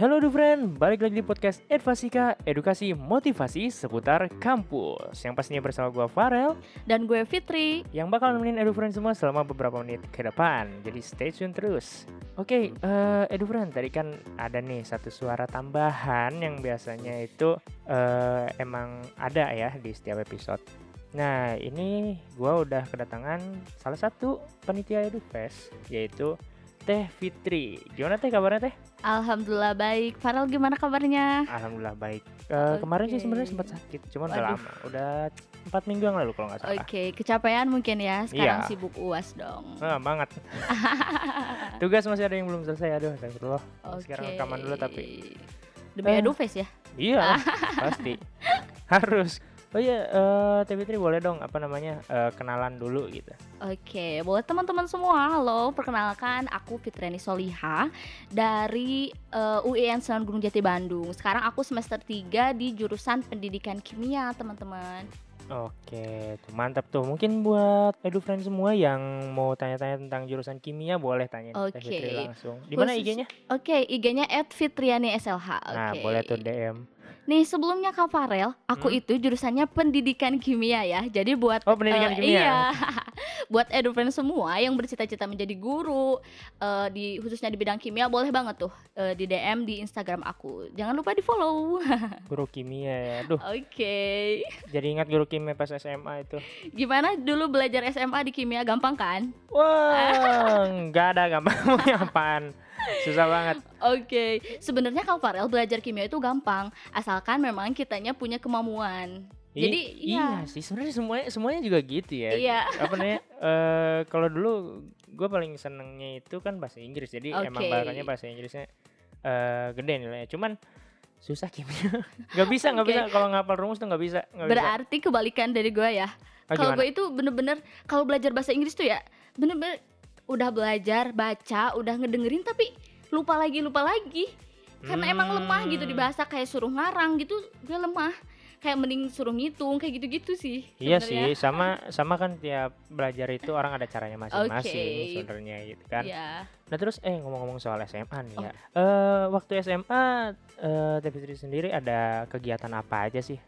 Halo 0.00 0.16
friend, 0.32 0.80
balik 0.80 1.04
lagi 1.04 1.20
di 1.20 1.26
podcast 1.28 1.60
Advasika, 1.68 2.32
edukasi 2.48 2.96
motivasi 2.96 3.68
seputar 3.68 4.32
kampus. 4.40 5.12
Yang 5.20 5.34
pastinya 5.36 5.60
bersama 5.60 5.92
gue 5.92 6.08
Farel 6.08 6.56
Dan 6.88 7.04
gue 7.04 7.20
Fitri. 7.28 7.84
yang 7.92 8.08
bakal 8.08 8.32
nemenin 8.32 8.64
EduFriend 8.64 8.96
semua 8.96 9.12
selama 9.12 9.44
beberapa 9.44 9.84
menit 9.84 10.00
ke 10.08 10.24
depan. 10.24 10.72
Jadi 10.80 11.00
stay 11.04 11.28
tune 11.28 11.52
terus. 11.52 12.08
Oke, 12.40 12.72
eh 12.72 13.24
EduFriend 13.28 13.76
tadi 13.76 13.92
kan 13.92 14.16
ada 14.40 14.64
nih 14.64 14.88
satu 14.88 15.12
suara 15.12 15.44
tambahan 15.44 16.32
yang 16.40 16.64
biasanya 16.64 17.20
itu 17.20 17.60
eh, 17.84 18.48
emang 18.56 19.04
ada 19.20 19.52
ya 19.52 19.76
di 19.76 19.92
setiap 19.92 20.24
episode. 20.24 20.64
Nah, 21.12 21.60
ini 21.60 22.16
gua 22.40 22.64
udah 22.64 22.88
kedatangan 22.88 23.42
salah 23.76 24.00
satu 24.00 24.40
panitia 24.64 25.04
EduFest 25.04 25.76
yaitu 25.92 26.40
Teh 26.90 27.06
Fitri. 27.14 27.78
Gimana 27.94 28.18
Teh 28.18 28.26
kabarnya 28.28 28.66
Teh? 28.66 28.74
Alhamdulillah 29.00 29.72
baik. 29.72 30.18
Farel 30.18 30.42
gimana 30.44 30.74
kabarnya? 30.74 31.46
Alhamdulillah 31.46 31.94
baik. 31.94 32.26
Eh, 32.44 32.76
Kemarin 32.76 33.06
sih 33.08 33.22
sebenarnya 33.22 33.46
sempat 33.48 33.70
sakit, 33.70 34.10
cuman 34.10 34.26
udah 34.28 34.42
lama. 34.44 34.70
Udah 34.82 35.10
empat 35.62 35.82
minggu 35.86 36.02
yang 36.02 36.18
lalu 36.18 36.34
kalau 36.34 36.50
nggak 36.50 36.60
salah. 36.60 36.74
Oke, 36.76 37.02
kecapean 37.12 37.70
mungkin 37.70 37.96
ya. 37.96 38.26
Sekarang 38.26 38.60
Iya. 38.60 38.66
sibuk 38.66 38.90
UAS 38.98 39.32
dong. 39.32 39.78
Ah, 39.78 39.96
banget. 39.96 40.34
Tugas 41.80 42.04
masih 42.04 42.26
ada 42.26 42.34
yang 42.34 42.46
belum 42.46 42.66
selesai. 42.66 42.98
Aduh, 42.98 43.14
astagfirullah. 43.14 43.62
Oke. 43.86 44.02
Sekarang 44.02 44.24
rekaman 44.28 44.58
dulu 44.58 44.74
tapi. 44.74 45.30
Demi 45.90 46.10
Eh. 46.10 46.18
Edufest 46.18 46.54
ya? 46.56 46.66
Iya, 46.98 47.38
pasti. 47.86 48.18
Harus. 48.84 49.38
Oh 49.70 49.78
iya, 49.78 50.02
eh 50.10 50.58
Teh 50.66 50.74
Fitri 50.74 50.98
boleh 50.98 51.22
dong 51.22 51.38
apa 51.38 51.62
namanya 51.62 52.02
eh, 52.10 52.34
kenalan 52.34 52.74
dulu 52.74 53.06
gitu. 53.06 53.30
Oke, 53.62 54.18
buat 54.26 54.42
teman-teman 54.42 54.90
semua, 54.90 55.38
halo, 55.38 55.70
perkenalkan 55.70 56.50
aku 56.50 56.74
Fitriani 56.82 57.22
Soliha 57.22 57.86
dari 58.26 59.14
eh, 59.30 59.60
UIN 59.62 60.02
Sunan 60.02 60.26
Gunung 60.26 60.42
Jati 60.42 60.58
Bandung. 60.58 61.14
Sekarang 61.14 61.46
aku 61.46 61.62
semester 61.62 62.02
3 62.02 62.50
di 62.50 62.74
jurusan 62.74 63.22
Pendidikan 63.22 63.78
Kimia, 63.78 64.34
teman-teman. 64.34 65.06
Oke, 65.50 66.38
tuh 66.46 66.54
mantap 66.54 66.86
tuh. 66.90 67.02
Mungkin 67.02 67.42
buat 67.42 67.98
EduFriend 68.06 68.46
semua 68.46 68.74
yang 68.74 68.98
mau 69.34 69.54
tanya-tanya 69.58 69.98
tentang 69.98 70.30
jurusan 70.30 70.62
kimia 70.62 70.94
boleh 70.94 71.26
tanya 71.26 71.54
Teh 71.70 71.82
Fitri 71.82 72.14
langsung. 72.14 72.62
Di 72.70 72.78
mana 72.78 72.94
IG-nya? 72.94 73.26
Oke, 73.50 73.82
IG-nya 73.82 74.30
@fitriani_slh. 74.46 75.46
Nah, 75.74 75.90
Oke. 75.94 76.02
boleh 76.06 76.22
tuh 76.22 76.38
DM. 76.38 76.86
Nih 77.30 77.46
sebelumnya 77.46 77.94
Kak 77.94 78.10
Farel, 78.10 78.50
aku 78.66 78.90
Hmm. 78.90 78.98
itu 78.98 79.14
jurusannya 79.14 79.62
pendidikan 79.64 80.34
kimia 80.36 80.82
ya. 80.82 81.06
Jadi 81.06 81.38
buat 81.38 81.62
Oh, 81.62 81.78
pendidikan 81.78 82.10
eh, 82.10 82.16
kimia. 82.18 82.42
Iya. 82.42 82.58
buat 83.52 83.70
edufriend 83.70 84.10
semua 84.10 84.58
yang 84.58 84.74
bercita-cita 84.74 85.24
menjadi 85.24 85.54
guru 85.54 86.18
eh, 86.58 86.86
di 86.90 87.04
khususnya 87.16 87.46
di 87.46 87.54
bidang 87.54 87.78
kimia 87.78 88.06
boleh 88.06 88.30
banget 88.30 88.58
tuh 88.58 88.72
eh, 88.94 89.14
di 89.14 89.24
DM 89.24 89.62
di 89.62 89.78
Instagram 89.78 90.22
aku. 90.22 90.74
Jangan 90.74 90.90
lupa 90.90 91.14
di 91.14 91.22
follow. 91.22 91.78
Guru 92.26 92.46
kimia 92.46 92.90
ya. 92.90 93.18
Duh, 93.24 93.38
Oke. 93.38 94.42
jadi 94.66 94.86
ingat 94.90 95.06
guru 95.06 95.22
kimia 95.24 95.54
pas 95.54 95.70
SMA 95.70 96.26
itu. 96.26 96.42
Gimana 96.72 97.14
dulu 97.14 97.46
belajar 97.48 97.86
SMA 97.88 98.26
di 98.26 98.32
kimia 98.32 98.62
gampang 98.62 98.94
kan? 98.94 99.30
Wah, 99.46 100.66
nggak 100.66 101.06
ada 101.14 101.24
gampang 101.28 101.54
apaan. 102.02 102.50
Susah 103.02 103.26
banget. 103.26 103.56
Oke. 103.80 104.26
Sebenarnya 104.58 105.02
Kak 105.02 105.18
Farel 105.18 105.46
belajar 105.46 105.80
kimia 105.80 106.06
itu 106.06 106.18
gampang 106.18 106.68
asalkan 106.90 107.40
memang 107.40 107.72
kitanya 107.72 108.12
punya 108.12 108.36
kemampuan. 108.36 109.24
I- 109.50 109.66
Jadi, 109.66 109.80
iya 109.98 110.46
iya. 110.46 110.46
sih 110.46 110.62
sebenarnya 110.62 110.94
semuanya 110.94 111.26
semuanya 111.26 111.60
juga 111.60 111.78
gitu 111.82 112.14
ya. 112.14 112.30
Iya. 112.32 112.60
Apa 112.78 112.94
namanya? 112.94 113.20
eh 113.40 114.00
kalau 114.06 114.28
dulu 114.30 114.52
gue 115.10 115.28
paling 115.28 115.58
senengnya 115.58 116.22
itu 116.22 116.38
kan 116.38 116.62
bahasa 116.62 116.78
Inggris. 116.78 117.10
Jadi 117.10 117.34
emang 117.34 117.58
Oke. 117.58 117.70
bahasanya 117.70 118.04
bahasa 118.06 118.24
Inggrisnya 118.30 118.70
eh 119.20 119.68
gede 119.74 119.94
nilainya. 119.98 120.28
Cuman 120.30 120.54
susah 121.20 121.50
kimia. 121.50 122.00
Gak 122.38 122.48
bisa, 122.48 122.72
nggak 122.72 122.86
Oke. 122.86 122.92
bisa 122.96 123.02
kalau 123.10 123.28
ngapal 123.28 123.56
rumus 123.58 123.76
tuh 123.76 123.90
nggak 123.90 124.00
bisa. 124.00 124.20
bisa. 124.30 124.46
Berarti 124.48 124.96
kebalikan 125.02 125.50
dari 125.52 125.68
gue 125.68 125.88
ya. 125.98 126.08
Ah, 126.48 126.56
Kalau 126.58 126.74
gue 126.74 126.86
itu 126.86 127.02
bener-bener 127.14 127.62
kalau 127.86 128.02
belajar 128.02 128.34
bahasa 128.34 128.50
Inggris 128.50 128.74
tuh 128.74 128.82
ya 128.82 128.98
bener-bener 129.38 129.78
udah 130.30 130.48
belajar 130.48 131.10
baca 131.10 131.74
udah 131.74 131.94
ngedengerin 131.96 132.40
tapi 132.40 132.70
lupa 133.10 133.34
lagi 133.34 133.58
lupa 133.58 133.82
lagi 133.82 134.30
karena 134.80 135.10
emang 135.10 135.34
lemah 135.34 135.66
gitu 135.66 135.82
di 135.82 135.92
Hmm. 135.92 136.00
bahasa 136.00 136.22
kayak 136.22 136.46
suruh 136.46 136.70
ngarang 136.70 137.18
gitu 137.18 137.34
gue 137.60 137.74
lemah 137.76 138.14
kayak 138.56 138.76
mending 138.76 139.08
suruh 139.08 139.30
ngitung 139.30 139.76
kayak 139.76 139.98
gitu-gitu 139.98 140.32
sih 140.34 140.64
Iya 140.76 141.00
sebenarnya. 141.00 141.26
sih, 141.26 141.34
sama 141.34 141.66
sama 141.88 142.14
kan 142.14 142.36
tiap 142.36 142.76
belajar 142.86 143.28
itu 143.30 143.50
orang 143.50 143.72
ada 143.74 143.84
caranya 143.84 144.16
masing-masing 144.18 144.68
Oke. 144.70 145.12
sebenarnya 145.16 145.56
gitu 145.66 145.84
kan. 145.86 146.04
Iya. 146.04 146.44
Nah 146.44 146.76
terus 146.76 147.00
eh 147.00 147.12
ngomong-ngomong 147.14 147.56
soal 147.56 147.80
SMA 147.82 148.18
nih 148.22 148.36
Oh. 148.36 148.42
ya. 148.42 148.52
Eh 148.70 149.24
waktu 149.28 149.52
SMA 149.58 150.04
eh 150.58 150.96
Teh 150.98 151.10
Fitri 151.10 151.34
sendiri 151.34 151.68
ada 151.68 152.24
kegiatan 152.26 152.68
apa 152.70 153.08
aja 153.08 153.18
sih? 153.18 153.40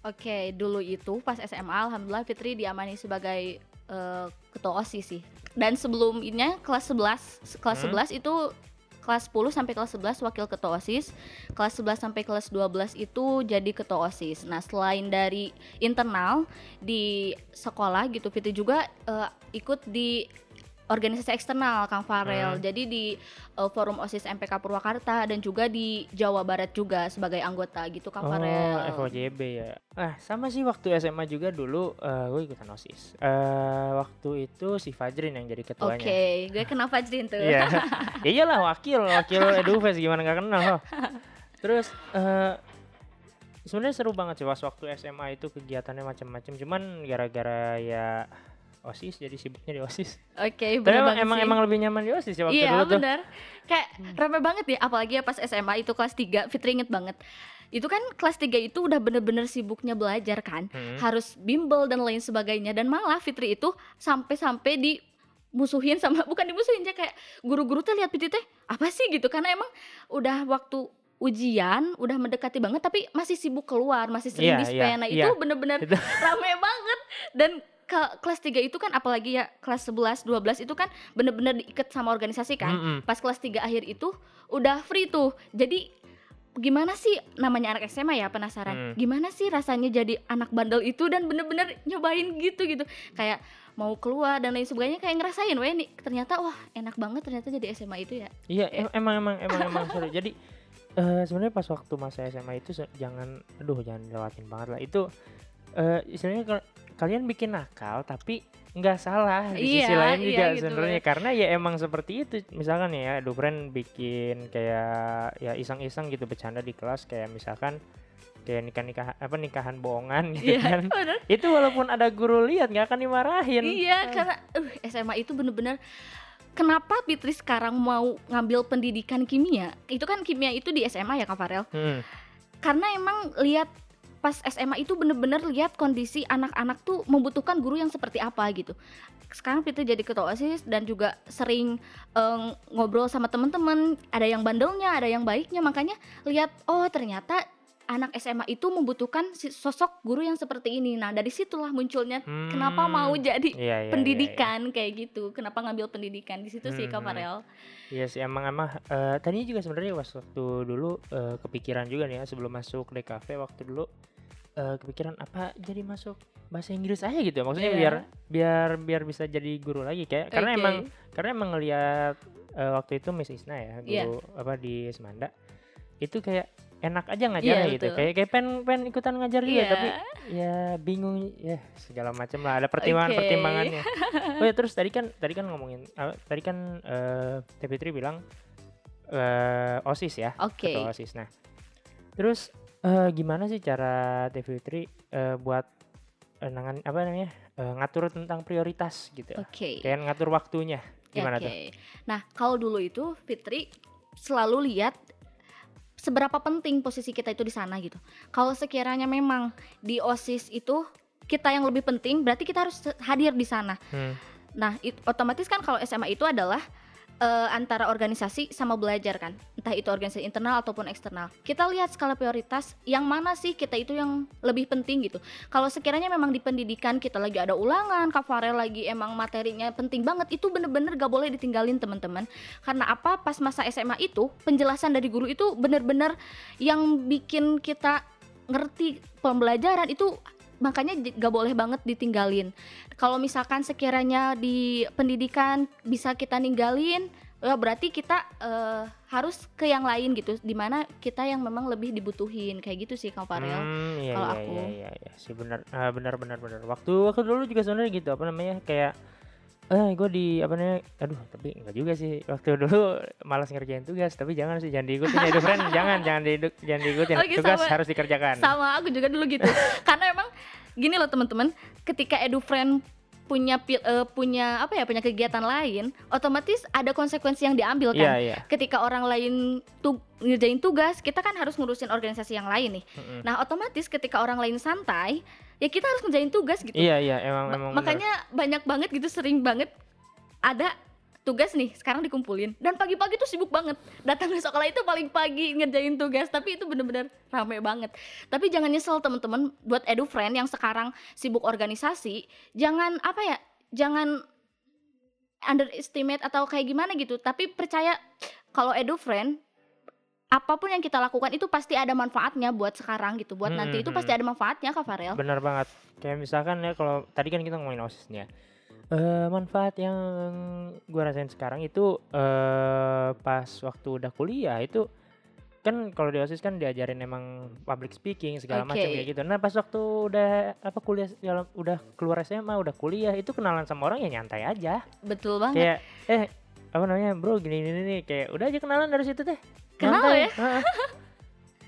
Oke, 0.00 0.52
dulu 0.52 0.80
itu 0.80 1.20
pas 1.20 1.36
SMA 1.38 1.76
alhamdulillah 1.84 2.24
Fitri 2.24 2.52
diamani 2.54 2.94
sebagai 2.94 3.60
eh, 3.86 4.26
ketua 4.50 4.80
OSIS 4.80 5.04
sih. 5.06 5.20
Dan 5.58 5.74
sebelumnya 5.74 6.54
kelas 6.62 6.94
11 6.94 7.58
kelas 7.58 7.78
Hmm. 7.82 7.90
11 7.90 8.14
itu 8.14 8.32
kelas 9.02 9.32
10 9.32 9.48
sampai 9.48 9.72
kelas 9.72 9.96
11 9.96 10.20
wakil 10.20 10.44
ketua 10.44 10.76
OSIS, 10.76 11.16
kelas 11.56 11.80
11 11.80 11.96
sampai 11.96 12.22
kelas 12.28 12.52
12 12.52 12.92
itu 12.92 13.40
jadi 13.40 13.70
ketua 13.72 14.04
OSIS. 14.04 14.44
Nah, 14.44 14.60
selain 14.60 15.08
dari 15.08 15.48
internal 15.80 16.44
di 16.76 17.32
sekolah 17.56 18.04
gitu 18.12 18.28
Fitri 18.28 18.52
juga 18.52 18.84
eh, 19.08 19.28
ikut 19.56 19.88
di 19.88 20.28
organisasi 20.88 21.30
eksternal 21.30 21.84
Kang 21.86 22.02
Farel. 22.02 22.56
Hmm. 22.56 22.62
Jadi 22.64 22.82
di 22.88 23.04
eh, 23.54 23.70
forum 23.70 24.00
OSIS 24.00 24.24
MPK 24.24 24.58
Purwakarta 24.58 25.28
dan 25.28 25.38
juga 25.38 25.68
di 25.68 26.08
Jawa 26.10 26.40
Barat 26.42 26.72
juga 26.72 27.06
sebagai 27.12 27.38
anggota 27.44 27.84
gitu 27.92 28.08
Kang 28.08 28.26
Farel. 28.26 28.96
Oh, 28.96 29.04
FOJB 29.04 29.40
ya. 29.40 29.72
Ah, 29.94 30.16
sama 30.18 30.48
sih 30.48 30.64
waktu 30.64 30.96
SMA 30.96 31.28
juga 31.28 31.52
dulu 31.52 31.92
eh 32.00 32.26
gue 32.32 32.40
ikutan 32.48 32.68
OSIS. 32.72 33.20
Eh 33.20 33.90
waktu 33.94 34.48
itu 34.48 34.80
si 34.80 34.90
Fajrin 34.96 35.36
yang 35.36 35.46
jadi 35.46 35.62
Oke, 35.62 35.70
ketuanya. 35.76 36.02
gue 36.50 36.64
kenal 36.64 36.88
Fajrin 36.88 37.28
tuh. 37.28 37.38
Iya. 37.38 37.68
ya 38.24 38.30
iyalah 38.32 38.58
wakil, 38.72 39.04
wakil 39.04 39.42
Edufest 39.62 40.00
gimana 40.00 40.24
nggak 40.24 40.38
kenal 40.40 40.60
loh. 40.64 40.80
Terus 41.60 41.92
eh 42.16 42.56
sebenarnya 43.68 43.94
seru 44.00 44.16
banget 44.16 44.40
sih 44.40 44.46
pas 44.48 44.60
waktu 44.64 44.96
SMA 44.96 45.36
itu 45.36 45.52
kegiatannya 45.52 46.00
macam-macam. 46.00 46.52
Cuman 46.56 46.82
gara-gara 47.04 47.76
ya 47.76 48.24
OSIS 48.88 49.14
jadi 49.16 49.34
sibuknya 49.34 49.72
di 49.72 49.80
OSIS. 49.80 50.16
Oke, 50.34 50.56
Tapi 50.72 50.80
bener 50.80 51.04
emang, 51.04 51.16
emang, 51.18 51.36
sih. 51.36 51.44
emang 51.44 51.58
lebih 51.60 51.76
nyaman 51.78 52.02
di 52.02 52.10
OSIS 52.10 52.32
ya 52.32 52.44
waktu 52.44 52.56
Iya 52.56 52.70
dulu 52.70 52.82
tuh. 52.82 52.92
bener 52.96 53.18
Kayak 53.64 53.86
Hmm. 53.94 54.14
rame 54.14 54.38
banget 54.38 54.64
ya 54.66 54.78
Apalagi 54.80 55.12
ya 55.14 55.22
pas 55.22 55.36
SMA 55.36 55.74
itu 55.78 55.92
kelas 55.92 56.12
3 56.12 56.48
Fitri 56.48 56.74
inget 56.74 56.88
banget 56.88 57.14
Itu 57.68 57.84
kan 57.84 58.00
kelas 58.14 58.36
3 58.36 58.48
itu 58.58 58.78
udah 58.80 58.96
bener-bener 58.96 59.44
sibuknya 59.44 59.92
belajar 59.92 60.40
kan 60.40 60.66
Hmm. 60.68 60.96
Harus 60.98 61.36
bimbel 61.36 61.84
dan 61.84 62.00
lain 62.00 62.18
sebagainya 62.18 62.72
Dan 62.72 62.86
malah 62.86 63.18
Fitri 63.18 63.52
itu 63.52 63.70
Sampai-sampai 63.96 64.74
di 64.74 64.92
musuhin 65.50 65.96
sama 65.96 66.22
bukan 66.22 66.44
dimusuhin 66.44 66.82
ya 66.82 66.92
kayak 66.92 67.12
guru-guru 67.40 67.80
tuh 67.80 67.92
lihat 67.92 68.08
Fitri 68.08 68.28
teh 68.28 68.40
apa 68.66 68.88
sih 68.88 69.08
gitu 69.08 69.26
karena 69.26 69.48
emang 69.50 69.64
udah 70.06 70.44
waktu 70.44 70.84
ujian 71.18 71.96
udah 71.96 72.16
mendekati 72.16 72.56
banget 72.56 72.78
tapi 72.78 73.08
masih 73.10 73.34
sibuk 73.34 73.64
keluar 73.64 74.06
masih 74.06 74.28
sering 74.28 74.54
dispen 74.56 74.76
iya, 74.86 74.94
nah 74.94 75.08
iya. 75.08 75.24
itu 75.24 75.34
bener-bener 75.34 75.80
Itu. 75.80 75.96
rame 75.96 76.52
banget 76.54 77.00
dan 77.32 77.50
ke 77.88 77.96
kelas 78.20 78.38
3 78.38 78.60
itu 78.60 78.76
kan 78.76 78.92
apalagi 78.92 79.34
ya 79.34 79.48
kelas 79.58 79.88
11 79.88 80.22
12 80.22 80.60
itu 80.60 80.74
kan 80.74 80.86
bener-bener 81.12 81.56
diikat 81.56 81.88
sama 81.88 82.12
organisasi 82.12 82.54
kan 82.54 82.70
Mm-mm. 82.70 82.96
pas 83.02 83.16
kelas 83.16 83.40
3 83.40 83.58
akhir 83.58 83.82
itu 83.82 84.12
udah 84.48 84.80
free 84.82 85.08
tuh 85.08 85.32
jadi 85.50 85.88
gimana 86.54 86.92
sih 86.92 87.14
namanya 87.36 87.72
anak 87.72 87.86
SMA 87.86 88.16
ya 88.16 88.28
penasaran 88.28 88.74
Hmm. 88.74 88.94
gimana 88.94 89.30
sih 89.30 89.46
rasanya 89.46 89.94
jadi 89.94 90.18
anak 90.26 90.50
bandel 90.50 90.82
itu 90.82 91.06
dan 91.06 91.24
bener-bener 91.24 91.78
nyobain 91.84 92.34
gitu 92.36 92.66
gitu 92.66 92.82
kayak 93.14 93.38
mau 93.72 93.94
keluar 93.94 94.36
dan 94.36 94.50
lain 94.50 94.66
sebagainya 94.66 94.98
kayak 94.98 95.16
ngerasain 95.16 95.54
weh 95.54 95.70
nih 95.72 95.88
ternyata 95.96 96.36
wah 96.36 96.56
enak 96.72 96.92
banget 96.92 97.22
ternyata 97.22 97.46
jadi 97.48 97.72
SMA 97.72 98.02
itu 98.02 98.14
ya 98.16 98.28
Iya, 98.46 98.66
em- 98.74 98.92
emang 98.92 99.14
emang 99.16 99.36
emang 99.38 99.60
emang 99.64 99.84
seru. 99.86 100.10
Jadi 100.18 100.34
eh 100.92 101.22
sebenarnya 101.22 101.54
pas 101.54 101.62
waktu 101.64 101.94
masa 101.94 102.26
SMA 102.26 102.58
itu 102.58 102.74
jangan 102.74 103.38
aduh 103.56 103.78
jangan 103.78 104.02
lewatin 104.10 104.50
banget 104.50 104.68
lah. 104.68 104.80
Itu 104.82 105.00
eh 105.72 106.02
istilahnya 106.10 106.58
kalian 106.98 107.24
bikin 107.24 107.50
nakal 107.50 108.02
tapi 108.02 108.42
nggak 108.70 108.98
salah 108.98 109.48
di 109.50 109.64
sisi 109.80 109.86
Iya, 109.86 109.96
lain 109.96 110.18
iya 110.18 110.26
juga 110.28 110.44
gitu. 110.52 110.62
sebenarnya 110.64 111.00
karena 111.00 111.28
ya 111.30 111.46
emang 111.50 111.74
seperti 111.74 112.12
itu. 112.20 112.34
Misalkan 112.52 112.92
ya, 112.92 113.18
Dufren 113.18 113.70
bikin 113.70 114.46
kayak 114.48 114.92
ya 115.36 115.52
iseng-iseng 115.54 116.06
gitu 116.08 116.26
bercanda 116.26 116.58
di 116.58 116.70
kelas 116.70 117.02
kayak 117.04 117.26
misalkan 117.28 117.80
kayak 118.44 118.62
nikah 118.62 118.82
nikah 118.82 119.06
apa 119.14 119.34
nikahan 119.34 119.76
bohongan 119.76 120.30
gitu 120.32 120.52
iya 120.52 120.60
kan. 120.60 120.80
bener. 120.92 121.18
Itu 121.26 121.46
walaupun 121.48 121.86
ada 121.86 122.06
guru 122.08 122.44
lihat 122.44 122.68
nggak 122.68 122.86
akan 122.86 123.00
dimarahin. 123.00 123.64
iya 123.64 124.08
karena 124.08 124.34
uh, 124.52 124.68
SMA 124.84 125.14
itu 125.18 125.32
bener-bener 125.32 125.76
kenapa 126.52 127.02
Fitri 127.02 127.30
sekarang 127.30 127.72
mau 127.72 128.18
ngambil 128.26 128.62
pendidikan 128.64 129.22
kimia 129.22 129.74
itu 129.86 130.02
kan 130.02 130.22
kimia 130.22 130.50
itu 130.50 130.70
di 130.70 130.82
SMA 130.84 131.16
ya 131.16 131.26
Kak 131.26 131.36
Farel 131.36 131.64
Hmm. 131.68 132.02
karena 132.58 132.86
emang 132.92 133.16
lihat 133.38 133.68
pas 134.18 134.34
SMA 134.44 134.82
itu 134.82 134.98
bener-bener 134.98 135.38
lihat 135.46 135.78
kondisi 135.78 136.26
anak-anak 136.26 136.82
tuh 136.82 137.06
membutuhkan 137.06 137.58
guru 137.62 137.78
yang 137.78 137.90
seperti 137.90 138.18
apa 138.18 138.44
gitu. 138.54 138.74
Sekarang 139.28 139.60
Fitri 139.60 139.84
jadi 139.84 140.00
ketua 140.00 140.32
OSIS 140.32 140.64
dan 140.64 140.88
juga 140.88 141.14
sering 141.28 141.78
eh, 142.16 142.40
ngobrol 142.72 143.06
sama 143.06 143.28
teman-teman, 143.30 143.94
ada 144.10 144.26
yang 144.26 144.42
bandelnya, 144.42 144.96
ada 144.98 145.06
yang 145.06 145.22
baiknya, 145.22 145.60
makanya 145.60 145.94
lihat 146.26 146.50
oh 146.66 146.88
ternyata 146.88 147.44
anak 147.88 148.12
SMA 148.20 148.44
itu 148.52 148.68
membutuhkan 148.68 149.32
sosok 149.32 150.04
guru 150.04 150.20
yang 150.20 150.36
seperti 150.36 150.76
ini. 150.76 151.00
Nah, 151.00 151.08
dari 151.08 151.32
situlah 151.32 151.72
munculnya 151.72 152.20
kenapa 152.52 152.84
mau 152.84 153.16
Hmm, 153.16 153.24
jadi 153.24 153.48
iya, 153.56 153.56
iya, 153.56 153.64
iya, 153.64 153.76
iya. 153.88 153.92
pendidikan 153.96 154.60
kayak 154.68 155.08
gitu. 155.08 155.32
Kenapa 155.32 155.64
ngambil 155.64 155.88
pendidikan 155.88 156.44
di 156.44 156.52
situ 156.52 156.68
sih 156.76 156.84
Kak 156.84 157.00
Hmm, 157.00 157.08
Farel. 157.08 157.36
Iya 157.40 157.76
sih 157.88 158.20
emang 158.20 158.44
emang 158.44 158.68
eh, 158.86 159.16
tadinya 159.18 159.46
juga 159.46 159.60
sebenarnya 159.60 159.96
waktu 159.96 160.44
dulu 160.62 161.00
eh, 161.08 161.36
kepikiran 161.38 161.86
juga 161.86 162.04
nih 162.04 162.20
ya 162.20 162.24
sebelum 162.24 162.52
masuk 162.52 162.92
DKV 162.92 163.26
waktu 163.38 163.60
dulu 163.64 163.84
eh, 164.54 164.76
kepikiran 164.76 165.16
apa 165.16 165.56
jadi 165.56 165.80
masuk 165.82 166.16
bahasa 166.48 166.72
Inggris 166.72 167.00
aja 167.00 167.16
gitu 167.16 167.40
maksudnya 167.42 167.68
Iya. 167.68 167.78
biar 167.78 167.94
biar 168.26 168.68
biar 168.78 169.02
bisa 169.04 169.24
jadi 169.24 169.56
guru 169.58 169.80
lagi 169.80 170.04
kayak 170.04 170.28
karena 170.28 170.50
Oke. 170.50 170.58
emang 170.58 170.76
karena 171.12 171.28
emang 171.32 171.48
ngelihat 171.52 172.16
eh, 172.54 172.70
waktu 172.72 172.92
itu 172.98 173.08
Miss 173.10 173.28
Isna 173.28 173.56
ya 173.56 173.74
Iya. 173.82 174.04
guru 174.04 174.20
apa 174.32 174.52
di 174.54 174.88
Semanda 174.90 175.28
itu 175.98 176.20
kayak 176.20 176.48
enak 176.78 177.10
aja 177.10 177.24
ngajarnya 177.26 177.64
Iya, 177.64 177.74
gitu 177.74 177.86
betul. 177.86 177.96
kayak 177.96 178.12
kayak 178.14 178.30
pengen 178.30 178.48
pengen 178.62 178.82
ikutan 178.86 179.14
ngajar 179.16 179.42
juga 179.42 179.58
Iya. 179.58 179.68
tapi 179.68 179.88
ya 180.28 180.76
bingung 180.76 181.32
ya 181.40 181.58
segala 181.76 182.12
macam 182.12 182.44
lah 182.44 182.60
ada 182.62 182.68
pertimbangan 182.68 183.16
pertimbangannya 183.16 183.82
oh 184.40 184.44
ya 184.44 184.54
terus 184.54 184.72
tadi 184.76 184.92
kan 184.92 185.10
tadi 185.16 185.32
kan 185.32 185.48
ngomongin 185.48 185.84
eh, 185.84 186.14
tadi 186.28 186.40
kan 186.44 186.80
eh 186.84 187.36
Teh 187.58 187.92
bilang 187.92 188.22
eh 189.08 189.78
osis 189.88 190.20
ya 190.20 190.36
Oke. 190.38 190.68
ketua 190.68 190.92
osis 190.92 191.16
nah 191.16 191.28
terus 192.14 192.52
eh, 192.84 193.08
gimana 193.16 193.48
sih 193.48 193.58
cara 193.58 194.28
Teh 194.28 194.44
Fitri 194.44 194.84
eh, 195.10 195.34
buat 195.40 195.64
eh, 196.44 196.50
nangan 196.52 196.84
apa 196.84 196.98
namanya 197.02 197.30
eh, 197.56 197.72
ngatur 197.80 198.12
tentang 198.12 198.44
prioritas 198.44 199.10
gitu 199.16 199.32
Oke. 199.40 199.80
kayak 199.80 200.04
ngatur 200.04 200.28
waktunya 200.28 200.78
gimana 201.08 201.40
Oke. 201.40 201.44
tuh 201.48 201.52
Nah, 202.08 202.24
kalau 202.32 202.56
dulu 202.56 202.80
itu 202.80 203.12
Fitri 203.28 203.68
selalu 204.16 204.72
lihat 204.72 204.96
seberapa 205.98 206.38
penting 206.38 206.80
posisi 206.80 207.10
kita 207.10 207.34
itu 207.34 207.42
di 207.42 207.50
sana 207.52 207.76
gitu. 207.82 207.98
Kalau 208.30 208.54
sekiranya 208.54 209.04
memang 209.04 209.50
di 209.82 209.98
OSIS 209.98 210.48
itu 210.48 210.86
kita 211.28 211.52
yang 211.52 211.66
lebih 211.68 211.84
penting, 211.84 212.24
berarti 212.24 212.46
kita 212.46 212.64
harus 212.64 212.80
hadir 213.04 213.34
di 213.36 213.44
sana. 213.44 213.76
Hmm. 213.92 214.16
Nah, 214.56 214.80
it- 214.80 214.96
otomatis 215.04 215.44
kan 215.44 215.60
kalau 215.60 215.76
SMA 215.82 216.16
itu 216.16 216.24
adalah 216.24 216.62
eh, 217.18 217.48
antara 217.50 217.90
organisasi 217.90 218.50
sama 218.54 218.74
belajar 218.78 219.18
kan, 219.18 219.34
entah 219.58 219.74
itu 219.74 219.90
organisasi 219.90 220.24
internal 220.24 220.62
ataupun 220.62 220.86
eksternal. 220.86 221.30
Kita 221.42 221.66
lihat 221.70 221.92
skala 221.94 222.14
prioritas 222.14 222.78
yang 222.86 223.04
mana 223.06 223.34
sih 223.34 223.54
kita 223.54 223.74
itu 223.78 223.94
yang 223.94 224.26
lebih 224.40 224.70
penting 224.70 225.06
gitu. 225.06 225.18
Kalau 225.50 225.66
sekiranya 225.68 226.08
memang 226.10 226.30
di 226.30 226.40
pendidikan 226.42 227.02
kita 227.02 227.18
lagi 227.18 227.38
ada 227.38 227.58
ulangan, 227.58 228.10
Kak 228.10 228.24
Farel 228.26 228.56
lagi 228.56 228.86
emang 228.86 229.14
materinya 229.14 229.70
penting 229.74 230.02
banget, 230.06 230.38
itu 230.38 230.48
bener-bener 230.48 230.94
gak 230.94 231.10
boleh 231.10 231.28
ditinggalin 231.34 231.76
teman-teman. 231.76 232.24
Karena 232.62 232.88
apa? 232.88 233.20
Pas 233.20 233.36
masa 233.42 233.66
SMA 233.68 233.98
itu 234.00 234.30
penjelasan 234.42 234.94
dari 234.94 235.10
guru 235.10 235.26
itu 235.28 235.54
bener-bener 235.58 236.14
yang 236.62 237.06
bikin 237.06 237.58
kita 237.58 238.02
ngerti 238.48 239.04
pembelajaran 239.20 239.92
itu 239.92 240.16
makanya 240.58 240.94
gak 241.14 241.32
boleh 241.32 241.54
banget 241.54 241.80
ditinggalin. 241.86 242.50
Kalau 242.98 243.18
misalkan 243.18 243.62
sekiranya 243.62 244.34
di 244.34 244.86
pendidikan 244.98 245.70
bisa 245.86 246.14
kita 246.14 246.38
ninggalin, 246.38 247.06
ya 247.38 247.54
berarti 247.54 247.94
kita 247.94 248.26
eh, 248.42 248.82
harus 249.08 249.46
ke 249.54 249.70
yang 249.70 249.86
lain 249.86 250.12
gitu, 250.18 250.36
di 250.42 250.52
mana 250.52 250.82
kita 250.98 251.22
yang 251.22 251.38
memang 251.40 251.70
lebih 251.70 251.94
dibutuhin 251.94 252.58
kayak 252.58 252.90
gitu 252.90 252.94
sih 252.98 253.14
Kang 253.14 253.30
Farel. 253.30 253.46
Hmm, 253.48 254.02
iya, 254.02 254.14
kalau 254.18 254.28
iya, 254.28 254.34
aku. 254.34 254.50
iya, 254.52 254.66
iya, 254.68 254.90
iya, 254.98 255.12
sih 255.16 255.32
benar, 255.32 255.62
Ah, 255.70 255.88
benar, 255.94 256.18
benar, 256.18 256.42
benar. 256.42 256.60
Waktu 256.66 256.92
waktu 257.08 257.22
dulu 257.22 257.46
juga 257.46 257.62
sebenarnya 257.62 257.90
gitu, 257.94 258.08
apa 258.10 258.24
namanya, 258.26 258.58
kayak, 258.66 258.92
eh, 259.68 259.88
gue 259.92 260.08
di 260.08 260.26
apa 260.40 260.54
namanya, 260.54 260.78
aduh, 260.98 261.20
tapi 261.28 261.48
enggak 261.52 261.74
juga 261.76 261.92
sih. 261.92 262.24
Waktu 262.24 262.56
dulu 262.56 262.98
malas 263.22 263.52
ngerjain 263.52 263.84
tugas, 263.84 264.16
tapi 264.16 264.32
jangan 264.32 264.58
sih, 264.58 264.72
jangan 264.72 264.88
diikutin 264.88 265.16
ya, 265.18 265.30
friend, 265.38 265.62
jangan, 265.76 265.98
jangan 266.00 266.22
di, 266.24 266.32
jangan 266.64 266.82
diikutin. 266.84 267.16
Oke, 267.20 267.36
tugas 267.36 267.58
sama- 267.60 267.72
harus 267.72 267.86
dikerjakan. 267.86 268.34
Sama 268.40 268.80
aku 268.80 268.88
juga 268.88 269.12
dulu 269.12 269.28
gitu. 269.28 269.48
Karena 269.84 270.12
emang 270.12 270.28
gini 270.72 270.94
loh 270.96 271.08
teman-teman, 271.08 271.52
ketika 271.84 272.16
EduFriend 272.18 272.80
punya 273.28 273.60
eh, 273.60 274.06
punya 274.08 274.64
apa 274.64 274.72
ya 274.72 274.82
punya 274.82 274.98
kegiatan 274.98 275.44
lain, 275.44 275.92
otomatis 276.08 276.64
ada 276.72 276.90
konsekuensi 276.90 277.44
yang 277.44 277.52
diambil 277.52 277.92
Iya, 277.92 278.00
kan. 278.02 278.16
iya. 278.18 278.36
Ketika 278.48 278.80
orang 278.80 279.04
lain 279.04 279.34
tu 279.78 280.00
ngerjain 280.18 280.56
tugas, 280.56 280.98
kita 280.98 281.20
kan 281.20 281.36
harus 281.36 281.54
ngurusin 281.54 281.92
organisasi 281.92 282.34
yang 282.34 282.48
lain 282.48 282.80
nih. 282.80 282.84
Mm-mm. 282.88 283.20
Nah, 283.22 283.38
otomatis 283.38 283.86
ketika 283.86 284.18
orang 284.18 284.40
lain 284.40 284.56
santai, 284.56 285.20
ya 285.56 285.68
kita 285.68 285.84
harus 285.84 286.02
ngerjain 286.02 286.32
tugas 286.32 286.58
gitu. 286.58 286.72
Iya, 286.72 286.96
iya, 286.98 287.16
emang, 287.20 287.46
Ma- 287.46 287.54
emang. 287.54 287.70
benar. 287.70 287.78
makanya 287.78 288.10
banyak 288.32 288.62
banget 288.64 288.88
gitu 288.90 289.06
sering 289.06 289.44
banget 289.44 289.68
ada 290.38 290.72
tugas 291.28 291.52
nih 291.52 291.76
sekarang 291.76 292.00
dikumpulin. 292.00 292.56
Dan 292.56 292.80
pagi-pagi 292.80 293.20
tuh 293.20 293.28
sibuk 293.28 293.52
banget. 293.52 293.76
Datang 294.00 294.32
ke 294.32 294.40
sekolah 294.40 294.64
itu 294.64 294.80
paling 294.80 295.12
pagi 295.12 295.52
ngerjain 295.52 296.00
tugas 296.00 296.32
tapi 296.32 296.56
itu 296.56 296.64
bener-bener 296.64 297.12
rame 297.28 297.60
banget. 297.60 297.92
Tapi 298.32 298.48
jangan 298.48 298.72
nyesel 298.72 298.96
teman-teman 299.04 299.52
buat 299.60 299.84
edu 299.84 300.08
friend 300.08 300.40
yang 300.40 300.48
sekarang 300.48 300.88
sibuk 301.12 301.44
organisasi 301.44 302.24
jangan 302.56 302.96
apa 303.04 303.20
ya 303.20 303.36
jangan 303.76 304.24
underestimate 305.44 306.24
atau 306.24 306.48
kayak 306.48 306.64
gimana 306.64 306.96
gitu. 306.96 307.20
Tapi 307.20 307.52
percaya 307.52 308.00
kalau 308.56 308.72
edu 308.72 308.96
friend 308.96 309.36
apa 310.28 310.60
pun 310.60 310.68
yang 310.68 310.84
kita 310.84 311.00
lakukan 311.00 311.32
itu 311.32 311.48
pasti 311.48 311.72
ada 311.72 311.92
manfaatnya 311.96 312.52
buat 312.52 312.76
sekarang 312.76 313.20
gitu. 313.20 313.36
Buat 313.36 313.56
nanti 313.56 313.80
itu 313.80 313.88
Hmm, 313.88 313.96
pasti 313.96 314.12
ada 314.12 314.24
manfaatnya 314.24 314.76
kak 314.76 314.84
Farel. 314.84 315.16
Benar 315.16 315.40
banget. 315.40 315.68
Kayak 316.00 316.16
misalkan 316.20 316.60
ya 316.64 316.72
kalau 316.76 317.08
tadi 317.16 317.28
kan 317.32 317.40
kita 317.40 317.56
ngomongin 317.56 317.84
osisnya. 317.84 318.24
Eh 318.88 319.28
manfaat 319.28 319.76
yang 319.76 319.96
gue 320.82 321.02
rasain 321.02 321.28
sekarang 321.28 321.60
itu 321.60 322.00
eh 322.08 323.10
pas 323.14 323.44
waktu 323.44 323.88
udah 323.94 324.10
kuliah 324.10 324.56
itu 324.58 324.88
kan 325.58 325.92
kalau 325.92 326.08
di 326.08 326.16
osis 326.16 326.40
kan 326.40 326.56
diajarin 326.56 326.96
emang 326.98 327.52
public 327.62 327.92
speaking 327.92 328.40
segala 328.40 328.64
macam 328.64 328.80
Oke. 328.80 328.94
kayak 328.94 329.08
gitu. 329.12 329.20
Nah 329.20 329.36
pas 329.36 329.52
waktu 329.52 329.76
udah 329.76 330.28
apa 330.58 330.78
kuliah 330.80 331.04
segala- 331.04 331.50
udah 331.52 331.76
keluar 331.94 332.24
SMA 332.24 332.56
udah 332.56 332.72
kuliah 332.72 333.12
itu 333.12 333.36
kenalan 333.36 333.68
sama 333.68 333.86
orang 333.86 334.00
ya 334.00 334.08
nyantai 334.08 334.48
aja. 334.48 334.80
betul 335.04 335.36
banget 335.36 335.56
Kayak 335.60 335.78
eh 336.08 336.24
apa 336.68 336.84
namanya 336.84 337.12
bro 337.12 337.36
gini 337.36 337.60
gini 337.60 337.80
nih 337.82 338.00
kayak 338.04 338.26
udah 338.32 338.44
aja 338.46 338.58
kenalan 338.58 338.88
dari 338.88 339.04
situ 339.04 339.20
teh. 339.20 339.36
Kenal 339.76 340.00
Nyantai. 340.00 340.16
ya? 340.16 340.28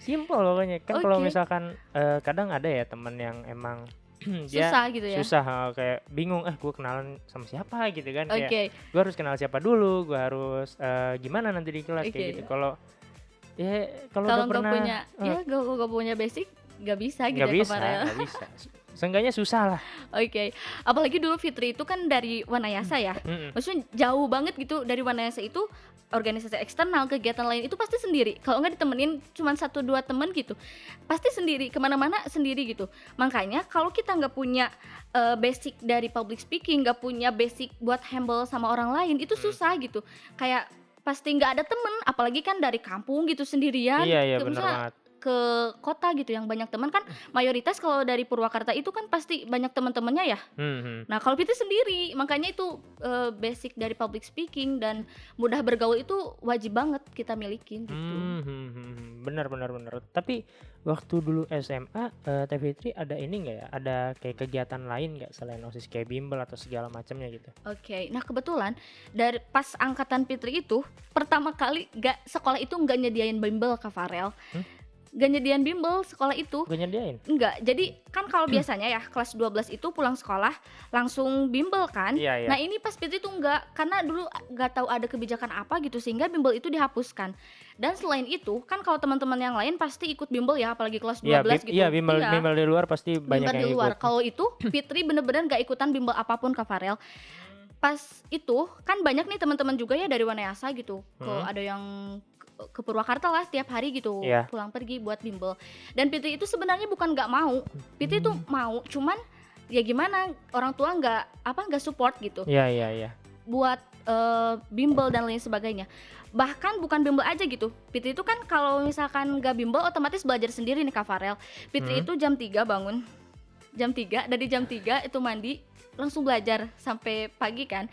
Simple 0.01 0.41
pokoknya. 0.41 0.79
Kan 0.81 0.95
kalau 0.99 1.21
Oke. 1.21 1.27
misalkan 1.29 1.63
eh, 1.93 2.19
kadang 2.25 2.49
ada 2.49 2.65
ya 2.65 2.89
temen 2.89 3.15
yang 3.15 3.45
emang 3.45 3.85
susah 4.53 4.85
gitu 4.93 5.07
ya? 5.09 5.19
susah 5.21 5.43
kayak 5.73 5.99
bingung 6.09 6.45
eh 6.45 6.55
gue 6.55 6.73
kenalan 6.73 7.17
sama 7.25 7.49
siapa? 7.49 7.89
gitu 7.91 8.09
kan 8.13 8.29
Oke, 8.29 8.47
kayak 8.47 8.69
gue 8.93 9.01
harus 9.01 9.17
kenal 9.17 9.35
siapa 9.35 9.59
dulu 9.59 10.05
gue 10.09 10.19
harus 10.21 10.77
eh, 10.77 11.17
gimana 11.19 11.51
nanti 11.51 11.73
di 11.73 11.81
kelas 11.81 12.07
Oke. 12.07 12.13
kayak 12.13 12.29
gitu. 12.37 12.43
Kalau 12.45 12.77
ya 13.57 13.89
kalau 14.13 14.27
udah 14.29 14.47
pernah 14.49 14.73
punya, 14.73 14.99
eh, 15.21 15.27
ya 15.27 15.37
nggak 15.45 15.61
nggak 15.65 15.91
punya 15.91 16.15
basic, 16.17 16.47
nggak 16.81 16.99
bisa 17.01 17.23
gitu 17.29 17.37
nggak 17.45 17.51
ya 17.51 17.57
bisa 17.61 17.75
kemarin. 17.77 17.97
nggak 18.05 18.19
bisa. 18.25 18.45
Seenggaknya 18.91 19.33
susah 19.33 19.63
lah. 19.77 19.83
Oke, 20.21 20.53
apalagi 20.85 21.17
dulu 21.21 21.37
Fitri 21.41 21.73
itu 21.73 21.85
kan 21.89 22.05
dari 22.09 22.45
Wanayasa 22.45 22.97
ya, 23.01 23.15
Mm-mm. 23.25 23.57
maksudnya 23.57 23.85
jauh 23.97 24.27
banget 24.29 24.57
gitu 24.57 24.85
dari 24.85 25.01
Wanayasa 25.01 25.41
itu 25.41 25.65
organisasi 26.11 26.59
eksternal 26.59 27.07
kegiatan 27.07 27.47
lain 27.47 27.67
itu 27.67 27.75
pasti 27.79 27.99
sendiri. 27.99 28.39
Kalau 28.43 28.59
nggak 28.63 28.79
ditemenin 28.79 29.23
cuma 29.35 29.55
satu 29.55 29.83
dua 29.83 30.03
temen 30.03 30.31
gitu, 30.35 30.55
pasti 31.07 31.31
sendiri 31.31 31.71
ke 31.71 31.79
mana-mana 31.79 32.19
sendiri 32.27 32.67
gitu. 32.67 32.91
Makanya 33.15 33.67
kalau 33.67 33.91
kita 33.91 34.15
nggak 34.15 34.35
punya 34.35 34.71
eh, 35.11 35.35
basic 35.35 35.75
dari 35.83 36.07
public 36.07 36.39
speaking, 36.39 36.87
nggak 36.87 37.03
punya 37.03 37.35
basic 37.35 37.75
buat 37.83 37.99
handle 38.07 38.47
sama 38.47 38.71
orang 38.71 38.95
lain 38.95 39.17
itu 39.19 39.35
Hmm. 39.35 39.43
susah 39.51 39.75
gitu. 39.83 40.03
Kayak 40.39 40.71
pasti 41.03 41.35
nggak 41.35 41.51
ada 41.59 41.65
temen, 41.67 41.95
apalagi 42.07 42.45
kan 42.45 42.63
dari 42.63 42.79
kampung 42.79 43.27
gitu 43.27 43.43
sendirian. 43.43 44.07
iya 44.07 44.23
iya 44.23 44.39
benar 44.39 44.63
banget 44.63 45.10
ke 45.21 45.37
kota 45.85 46.11
gitu 46.17 46.33
yang 46.33 46.49
banyak 46.49 46.67
teman 46.73 46.89
kan 46.89 47.05
mayoritas 47.37 47.77
kalau 47.79 48.03
dari 48.03 48.25
Purwakarta 48.25 48.73
itu 48.73 48.89
kan 48.91 49.07
pasti 49.13 49.45
banyak 49.45 49.71
teman-temannya 49.71 50.25
ya. 50.35 50.41
Hmm, 50.57 50.81
hmm. 50.81 51.01
Nah 51.07 51.21
kalau 51.21 51.37
Fitri 51.37 51.55
sendiri 51.55 52.17
makanya 52.17 52.51
itu 52.51 52.81
eh, 53.05 53.31
basic 53.31 53.77
dari 53.77 53.93
public 53.95 54.25
speaking 54.25 54.81
dan 54.81 55.05
mudah 55.37 55.61
bergaul 55.61 56.01
itu 56.01 56.35
wajib 56.41 56.75
banget 56.75 57.05
kita 57.13 57.37
milikin 57.37 57.87
gitu. 57.87 57.95
Hmm, 57.95 58.41
hmm, 58.43 58.69
hmm, 58.73 59.09
benar 59.23 59.47
benar 59.53 59.71
benar 59.71 60.01
tapi 60.11 60.43
waktu 60.83 61.21
dulu 61.21 61.45
SMA 61.61 62.05
eh, 62.25 62.45
Teh 62.49 62.59
Fitri 62.59 62.91
ada 62.97 63.15
ini 63.15 63.45
nggak 63.45 63.57
ya 63.61 63.67
ada 63.69 63.97
kayak 64.17 64.37
kegiatan 64.49 64.81
lain 64.89 65.21
nggak 65.21 65.33
selain 65.37 65.61
osis 65.69 65.87
kayak 65.93 66.09
bimbel 66.09 66.41
atau 66.41 66.57
segala 66.57 66.89
macamnya 66.89 67.29
gitu 67.29 67.53
Oke, 67.69 68.09
nah 68.09 68.25
kebetulan 68.25 68.73
dari 69.13 69.37
pas 69.53 69.77
angkatan 69.77 70.25
Fitri 70.25 70.65
itu 70.65 70.81
pertama 71.13 71.53
kali 71.53 71.91
gak 71.93 72.25
sekolah 72.25 72.57
itu 72.57 72.73
nggak 72.73 72.97
nyediain 72.97 73.37
bimbel 73.37 73.77
ke 73.77 73.93
Farel. 73.93 74.33
Hmm? 74.55 74.65
Gak 75.13 75.27
nyediain 75.29 75.61
bimbel 75.61 76.01
sekolah 76.03 76.33
itu 76.33 76.63
Gue 76.63 76.77
nyediain. 76.77 77.19
enggak 77.25 77.59
jadi 77.61 77.99
kan 78.07 78.25
kalau 78.25 78.47
biasanya 78.47 78.87
ya 78.89 79.03
kelas 79.03 79.35
12 79.35 79.43
itu 79.69 79.87
pulang 79.89 80.15
sekolah 80.15 80.55
langsung 80.89 81.29
bimbel 81.49 81.87
kan 81.87 82.15
Iya, 82.15 82.35
iya. 82.37 82.49
Nah 82.49 82.57
ini 82.57 82.77
pas 82.77 82.93
Fitri 82.93 83.19
tuh 83.19 83.29
enggak 83.29 83.71
karena 83.73 84.01
dulu 84.01 84.23
nggak 84.49 84.71
tahu 84.73 84.87
ada 84.87 85.05
kebijakan 85.05 85.51
apa 85.53 85.79
gitu 85.81 85.97
sehingga 85.97 86.27
bimbel 86.27 86.53
itu 86.53 86.67
dihapuskan. 86.67 87.35
Dan 87.75 87.93
selain 87.93 88.23
itu 88.25 88.63
kan 88.63 88.81
kalau 88.81 88.97
teman-teman 88.97 89.35
yang 89.37 89.53
lain 89.53 89.75
pasti 89.75 90.07
ikut 90.09 90.29
bimbel 90.29 90.55
ya 90.55 90.73
apalagi 90.73 90.97
kelas 90.97 91.19
12 91.19 91.27
Iya, 91.27 91.41
bi- 91.41 91.59
gitu. 91.61 91.73
iya 91.73 91.87
bimbel 91.89 92.17
Iya, 92.17 92.31
bimbel 92.31 92.55
di 92.55 92.65
luar 92.65 92.85
pasti 92.85 93.13
banyak 93.15 93.27
bimbel 93.45 93.53
di 93.53 93.63
yang 93.65 93.75
luar. 93.75 93.91
ikut. 93.91 93.99
Kalau 93.99 94.21
itu 94.21 94.45
Fitri 94.71 95.03
bener-bener 95.03 95.43
nggak 95.45 95.61
ikutan 95.61 95.91
bimbel 95.91 96.13
apa 96.13 96.37
pun 96.37 96.53
Kak 96.53 96.65
Farel. 96.65 96.95
Pas 97.77 97.99
itu 98.29 98.59
kan 98.81 99.01
banyak 99.01 99.25
nih 99.25 99.39
teman-teman 99.39 99.75
juga 99.75 99.95
ya 99.95 100.05
dari 100.05 100.21
Wanayasa 100.21 100.71
gitu. 100.73 101.01
Ke 101.17 101.25
Hmm. 101.25 101.43
ada 101.45 101.59
yang 101.59 101.83
ke- 102.69 102.81
Purwakarta 102.81 103.27
lah 103.27 103.43
setiap 103.43 103.71
hari 103.71 103.91
gitu 103.91 104.21
Iya. 104.21 104.45
pulang 104.47 104.69
pergi 104.69 104.97
buat 104.97 105.17
bimbel. 105.19 105.57
Dan 105.91 106.09
Fitri 106.09 106.35
itu 106.35 106.45
sebenarnya 106.45 106.85
bukan 106.85 107.11
nggak 107.11 107.27
mau. 107.27 107.65
Fitri 107.97 108.19
tuh 108.19 108.37
mau, 108.47 108.85
cuman 108.85 109.17
ya 109.67 109.81
gimana 109.81 110.19
orang 110.51 110.71
tua 110.71 110.91
nggak 110.91 111.23
apa 111.41 111.61
nggak 111.65 111.79
support 111.79 112.19
gitu 112.19 112.43
Iya, 112.45 112.67
iya, 112.67 112.89
iya. 112.91 113.11
buat 113.45 113.79
eh, 114.03 114.55
bimbel 114.69 115.09
dan 115.09 115.25
lain 115.25 115.39
sebagainya. 115.39 115.85
Bahkan 116.31 116.79
bukan 116.79 117.01
bimbel 117.01 117.23
aja 117.23 117.43
gitu. 117.43 117.69
Fitri 117.89 118.11
itu 118.11 118.23
kan 118.23 118.39
kalau 118.45 118.81
misalkan 118.81 119.39
gak 119.39 119.53
bimbel 119.53 119.81
otomatis 119.81 120.23
belajar 120.23 120.49
sendiri 120.49 120.81
nih 120.81 120.91
Kak 120.91 121.03
Farel. 121.03 121.35
Fitri 121.69 121.97
Hmm. 121.97 122.03
itu 122.03 122.13
jam 122.15 122.33
3 122.33 122.63
bangun. 122.63 123.03
Jam 123.71 123.91
3 123.91 124.25
dari 124.25 124.47
jam 124.47 124.63
3 124.63 125.03
itu 125.03 125.19
mandi 125.19 125.59
langsung 126.01 126.25
belajar 126.25 126.73
sampai 126.81 127.29
pagi 127.37 127.69
kan. 127.69 127.85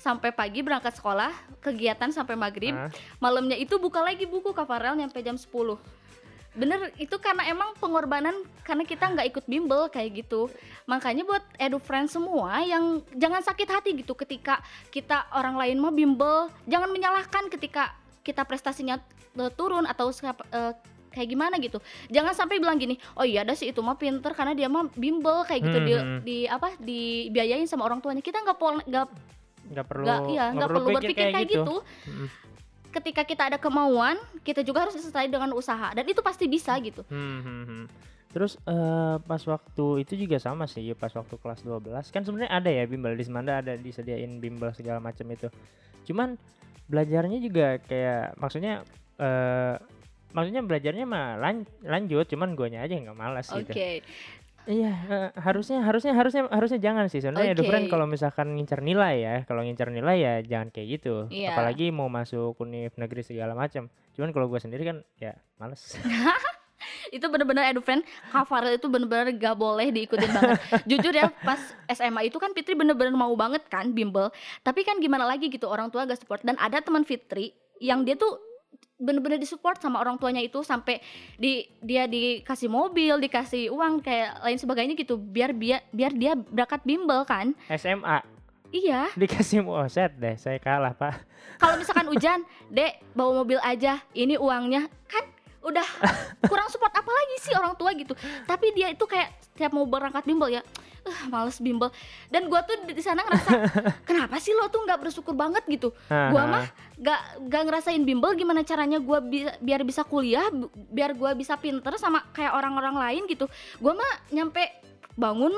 Sampai 0.00 0.32
pagi 0.32 0.64
berangkat 0.64 0.96
sekolah, 0.96 1.28
kegiatan 1.60 2.08
sampai 2.08 2.32
maghrib. 2.32 2.72
Ah, 2.72 2.88
Malamnya 3.20 3.60
itu 3.60 3.76
buka 3.76 4.00
lagi 4.00 4.24
buku 4.24 4.56
Kak 4.56 4.64
Farel 4.64 4.96
nyampe 4.96 5.20
jam 5.20 5.36
10. 5.36 5.76
Bener 6.50 6.90
itu 6.98 7.14
karena 7.20 7.46
emang 7.46 7.76
pengorbanan 7.78 8.34
karena 8.66 8.82
kita 8.82 9.06
nggak 9.06 9.26
ikut 9.30 9.44
bimbel 9.46 9.86
kayak 9.86 10.26
gitu 10.26 10.50
makanya 10.82 11.22
buat 11.22 11.46
edu 11.54 11.78
friends 11.78 12.18
semua 12.18 12.58
yang 12.66 13.06
jangan 13.14 13.38
sakit 13.38 13.70
hati 13.70 13.90
gitu 14.02 14.18
ketika 14.18 14.58
kita 14.90 15.30
orang 15.30 15.54
lain 15.54 15.78
mau 15.78 15.94
bimbel 15.94 16.50
jangan 16.66 16.90
menyalahkan 16.90 17.46
ketika 17.54 17.94
kita 18.26 18.42
prestasinya 18.42 18.98
eh, 19.38 19.52
turun 19.54 19.86
atau 19.86 20.10
eh, 20.10 20.74
kayak 21.10 21.28
gimana 21.28 21.58
gitu 21.58 21.78
jangan 22.08 22.32
sampai 22.32 22.62
bilang 22.62 22.78
gini 22.78 22.96
oh 23.18 23.26
iya 23.26 23.42
ada 23.42 23.54
sih 23.54 23.70
itu 23.70 23.82
mah 23.82 23.98
pinter 23.98 24.30
karena 24.32 24.54
dia 24.54 24.70
mah 24.70 24.86
bimbel 24.94 25.42
kayak 25.44 25.60
gitu 25.66 25.78
di, 25.82 25.92
Hmm, 25.94 26.06
hmm. 26.06 26.20
di 26.22 26.38
apa 26.46 26.68
dibiayain 26.78 27.66
sama 27.66 27.84
orang 27.86 27.98
tuanya 27.98 28.22
kita 28.22 28.38
nggak 28.40 28.58
pol 28.58 28.78
nggak 28.86 29.06
nggak 29.70 29.86
perlu 29.86 30.04
nggak 30.06 30.20
iya 30.30 30.46
nggak 30.54 30.68
perlu 30.70 30.88
berpikir 30.98 31.26
kayak 31.30 31.48
gitu, 31.50 31.74
Mm. 32.10 32.26
ketika 32.90 33.22
kita 33.22 33.42
ada 33.54 33.58
kemauan 33.58 34.18
kita 34.42 34.66
juga 34.66 34.82
harus 34.88 34.98
disertai 34.98 35.30
dengan 35.30 35.54
usaha 35.54 35.94
dan 35.94 36.02
itu 36.06 36.18
pasti 36.22 36.50
bisa 36.50 36.74
gitu 36.82 37.06
Hmm, 37.06 37.40
hmm, 37.42 37.64
hmm. 37.66 37.84
Terus 38.30 38.54
eh, 38.62 39.16
pas 39.26 39.42
waktu 39.42 40.06
itu 40.06 40.14
juga 40.14 40.38
sama 40.38 40.70
sih, 40.70 40.94
pas 40.94 41.10
waktu 41.10 41.34
kelas 41.34 41.66
12 41.66 42.14
kan 42.14 42.22
sebenarnya 42.22 42.62
ada 42.62 42.70
ya 42.70 42.86
bimbel 42.86 43.18
di 43.18 43.26
Semanda 43.26 43.58
ada 43.58 43.74
disediain 43.74 44.38
bimbel 44.38 44.70
segala 44.70 45.02
macam 45.02 45.26
itu. 45.34 45.50
Cuman 46.06 46.38
belajarnya 46.86 47.42
juga 47.42 47.82
kayak 47.82 48.38
maksudnya 48.38 48.86
eh 49.18 49.74
maksudnya 50.30 50.62
belajarnya 50.62 51.04
mah 51.06 51.38
lan- 51.38 51.68
lanjut, 51.82 52.26
cuman 52.30 52.54
guanya 52.54 52.86
aja 52.86 52.94
nggak 52.94 53.18
malas 53.18 53.50
oke 53.50 53.70
gitu. 53.70 54.02
Iya, 54.68 54.92
eh, 54.92 55.30
harusnya 55.40 55.80
harusnya 55.80 56.12
harusnya 56.12 56.44
harusnya 56.52 56.78
jangan 56.78 57.08
sih. 57.08 57.24
Sebenarnya 57.24 57.56
Oke. 57.56 57.64
friend 57.64 57.88
kalau 57.88 58.04
misalkan 58.04 58.52
ngincar 58.54 58.84
nilai 58.84 59.14
ya, 59.16 59.34
kalau 59.48 59.64
ngincar 59.64 59.88
nilai 59.88 60.20
ya 60.20 60.34
jangan 60.44 60.68
kayak 60.68 61.00
gitu. 61.00 61.26
Iya. 61.32 61.56
Apalagi 61.56 61.88
mau 61.88 62.12
masuk 62.12 62.60
univ 62.60 62.92
negeri 63.00 63.24
segala 63.24 63.56
macam. 63.56 63.88
Cuman 64.12 64.30
kalau 64.36 64.52
gua 64.52 64.60
sendiri 64.60 64.84
kan 64.84 65.00
ya 65.16 65.32
males. 65.56 65.96
itu 67.16 67.26
bener-bener 67.26 67.68
edu 67.68 67.82
friend 67.84 68.06
Kak 68.32 68.46
Farel 68.48 68.78
itu 68.78 68.86
bener-bener 68.88 69.34
gak 69.36 69.56
boleh 69.58 69.92
diikutin 69.92 70.30
banget 70.30 70.58
jujur 70.90 71.12
ya 71.12 71.28
pas 71.44 71.60
SMA 71.92 72.30
itu 72.32 72.38
kan 72.40 72.54
Fitri 72.56 72.72
bener-bener 72.72 73.12
mau 73.12 73.34
banget 73.36 73.66
kan 73.68 73.90
bimbel 73.92 74.32
tapi 74.64 74.86
kan 74.86 74.96
gimana 74.96 75.28
lagi 75.28 75.52
gitu 75.52 75.68
orang 75.68 75.92
tua 75.92 76.08
gak 76.08 76.22
support 76.22 76.40
dan 76.40 76.56
ada 76.56 76.80
teman 76.80 77.04
Fitri 77.04 77.52
yang 77.82 78.06
dia 78.06 78.16
tuh 78.16 78.49
bener-bener 79.00 79.40
disupport 79.40 79.80
sama 79.80 79.96
orang 79.96 80.20
tuanya 80.20 80.44
itu 80.44 80.60
sampai 80.60 81.00
di 81.40 81.64
dia 81.80 82.04
dikasih 82.04 82.68
mobil 82.68 83.16
dikasih 83.16 83.72
uang 83.72 84.04
kayak 84.04 84.44
lain 84.44 84.58
sebagainya 84.60 84.92
gitu 84.92 85.16
biar 85.16 85.56
biar 85.56 85.80
biar 85.88 86.12
dia 86.12 86.32
berangkat 86.36 86.84
bimbel 86.84 87.24
kan? 87.24 87.56
SMA 87.72 88.20
iya. 88.70 89.10
Dikasih 89.18 89.66
set 89.90 90.14
deh, 90.20 90.38
saya 90.38 90.62
kalah 90.62 90.94
pak. 90.94 91.26
kalau 91.58 91.74
misalkan 91.74 92.06
hujan 92.06 92.40
dek 92.76 93.02
bawa 93.16 93.42
mobil 93.42 93.58
aja 93.64 93.98
ini 94.14 94.38
uangnya. 94.38 94.86
Kan 95.10 95.26
udah 95.60 95.86
kurang 96.48 96.68
support 96.72 96.92
apa 96.92 97.10
lagi 97.10 97.36
sih 97.44 97.52
orang 97.52 97.76
tua 97.76 97.92
gitu? 97.92 98.16
Tapi 98.48 98.72
dia 98.72 98.88
itu 98.88 99.04
kayak 99.04 99.28
setiap 99.44 99.76
mau 99.76 99.84
berangkat 99.84 100.24
bimbel 100.24 100.48
ya 100.48 100.62
eh 101.00 101.20
males 101.32 101.56
bimbel. 101.56 101.88
Dan 102.28 102.52
gua 102.52 102.60
tuh 102.60 102.76
di 102.84 103.00
sana 103.00 103.24
ngerasa 103.24 103.50
kenapa 104.08 104.36
sih 104.36 104.52
lo 104.52 104.68
tuh 104.68 104.84
nggak 104.84 105.00
bersyukur 105.00 105.32
banget 105.32 105.64
gitu? 105.64 105.96
Gua 106.08 106.44
mah 106.44 106.64
gak 107.00 107.48
gak 107.48 107.62
ngerasain 107.64 108.04
bimbel 108.04 108.36
gimana 108.36 108.60
caranya 108.60 109.00
gua 109.00 109.24
bi- 109.24 109.48
biar 109.64 109.80
bisa 109.80 110.04
kuliah 110.04 110.52
biar 110.92 111.16
gua 111.16 111.32
bisa 111.32 111.56
pinter 111.56 111.96
sama 111.96 112.20
kayak 112.36 112.52
orang-orang 112.52 113.00
lain 113.00 113.22
gitu. 113.32 113.48
Gua 113.80 113.96
mah 113.96 114.12
nyampe 114.28 114.60
bangun 115.16 115.52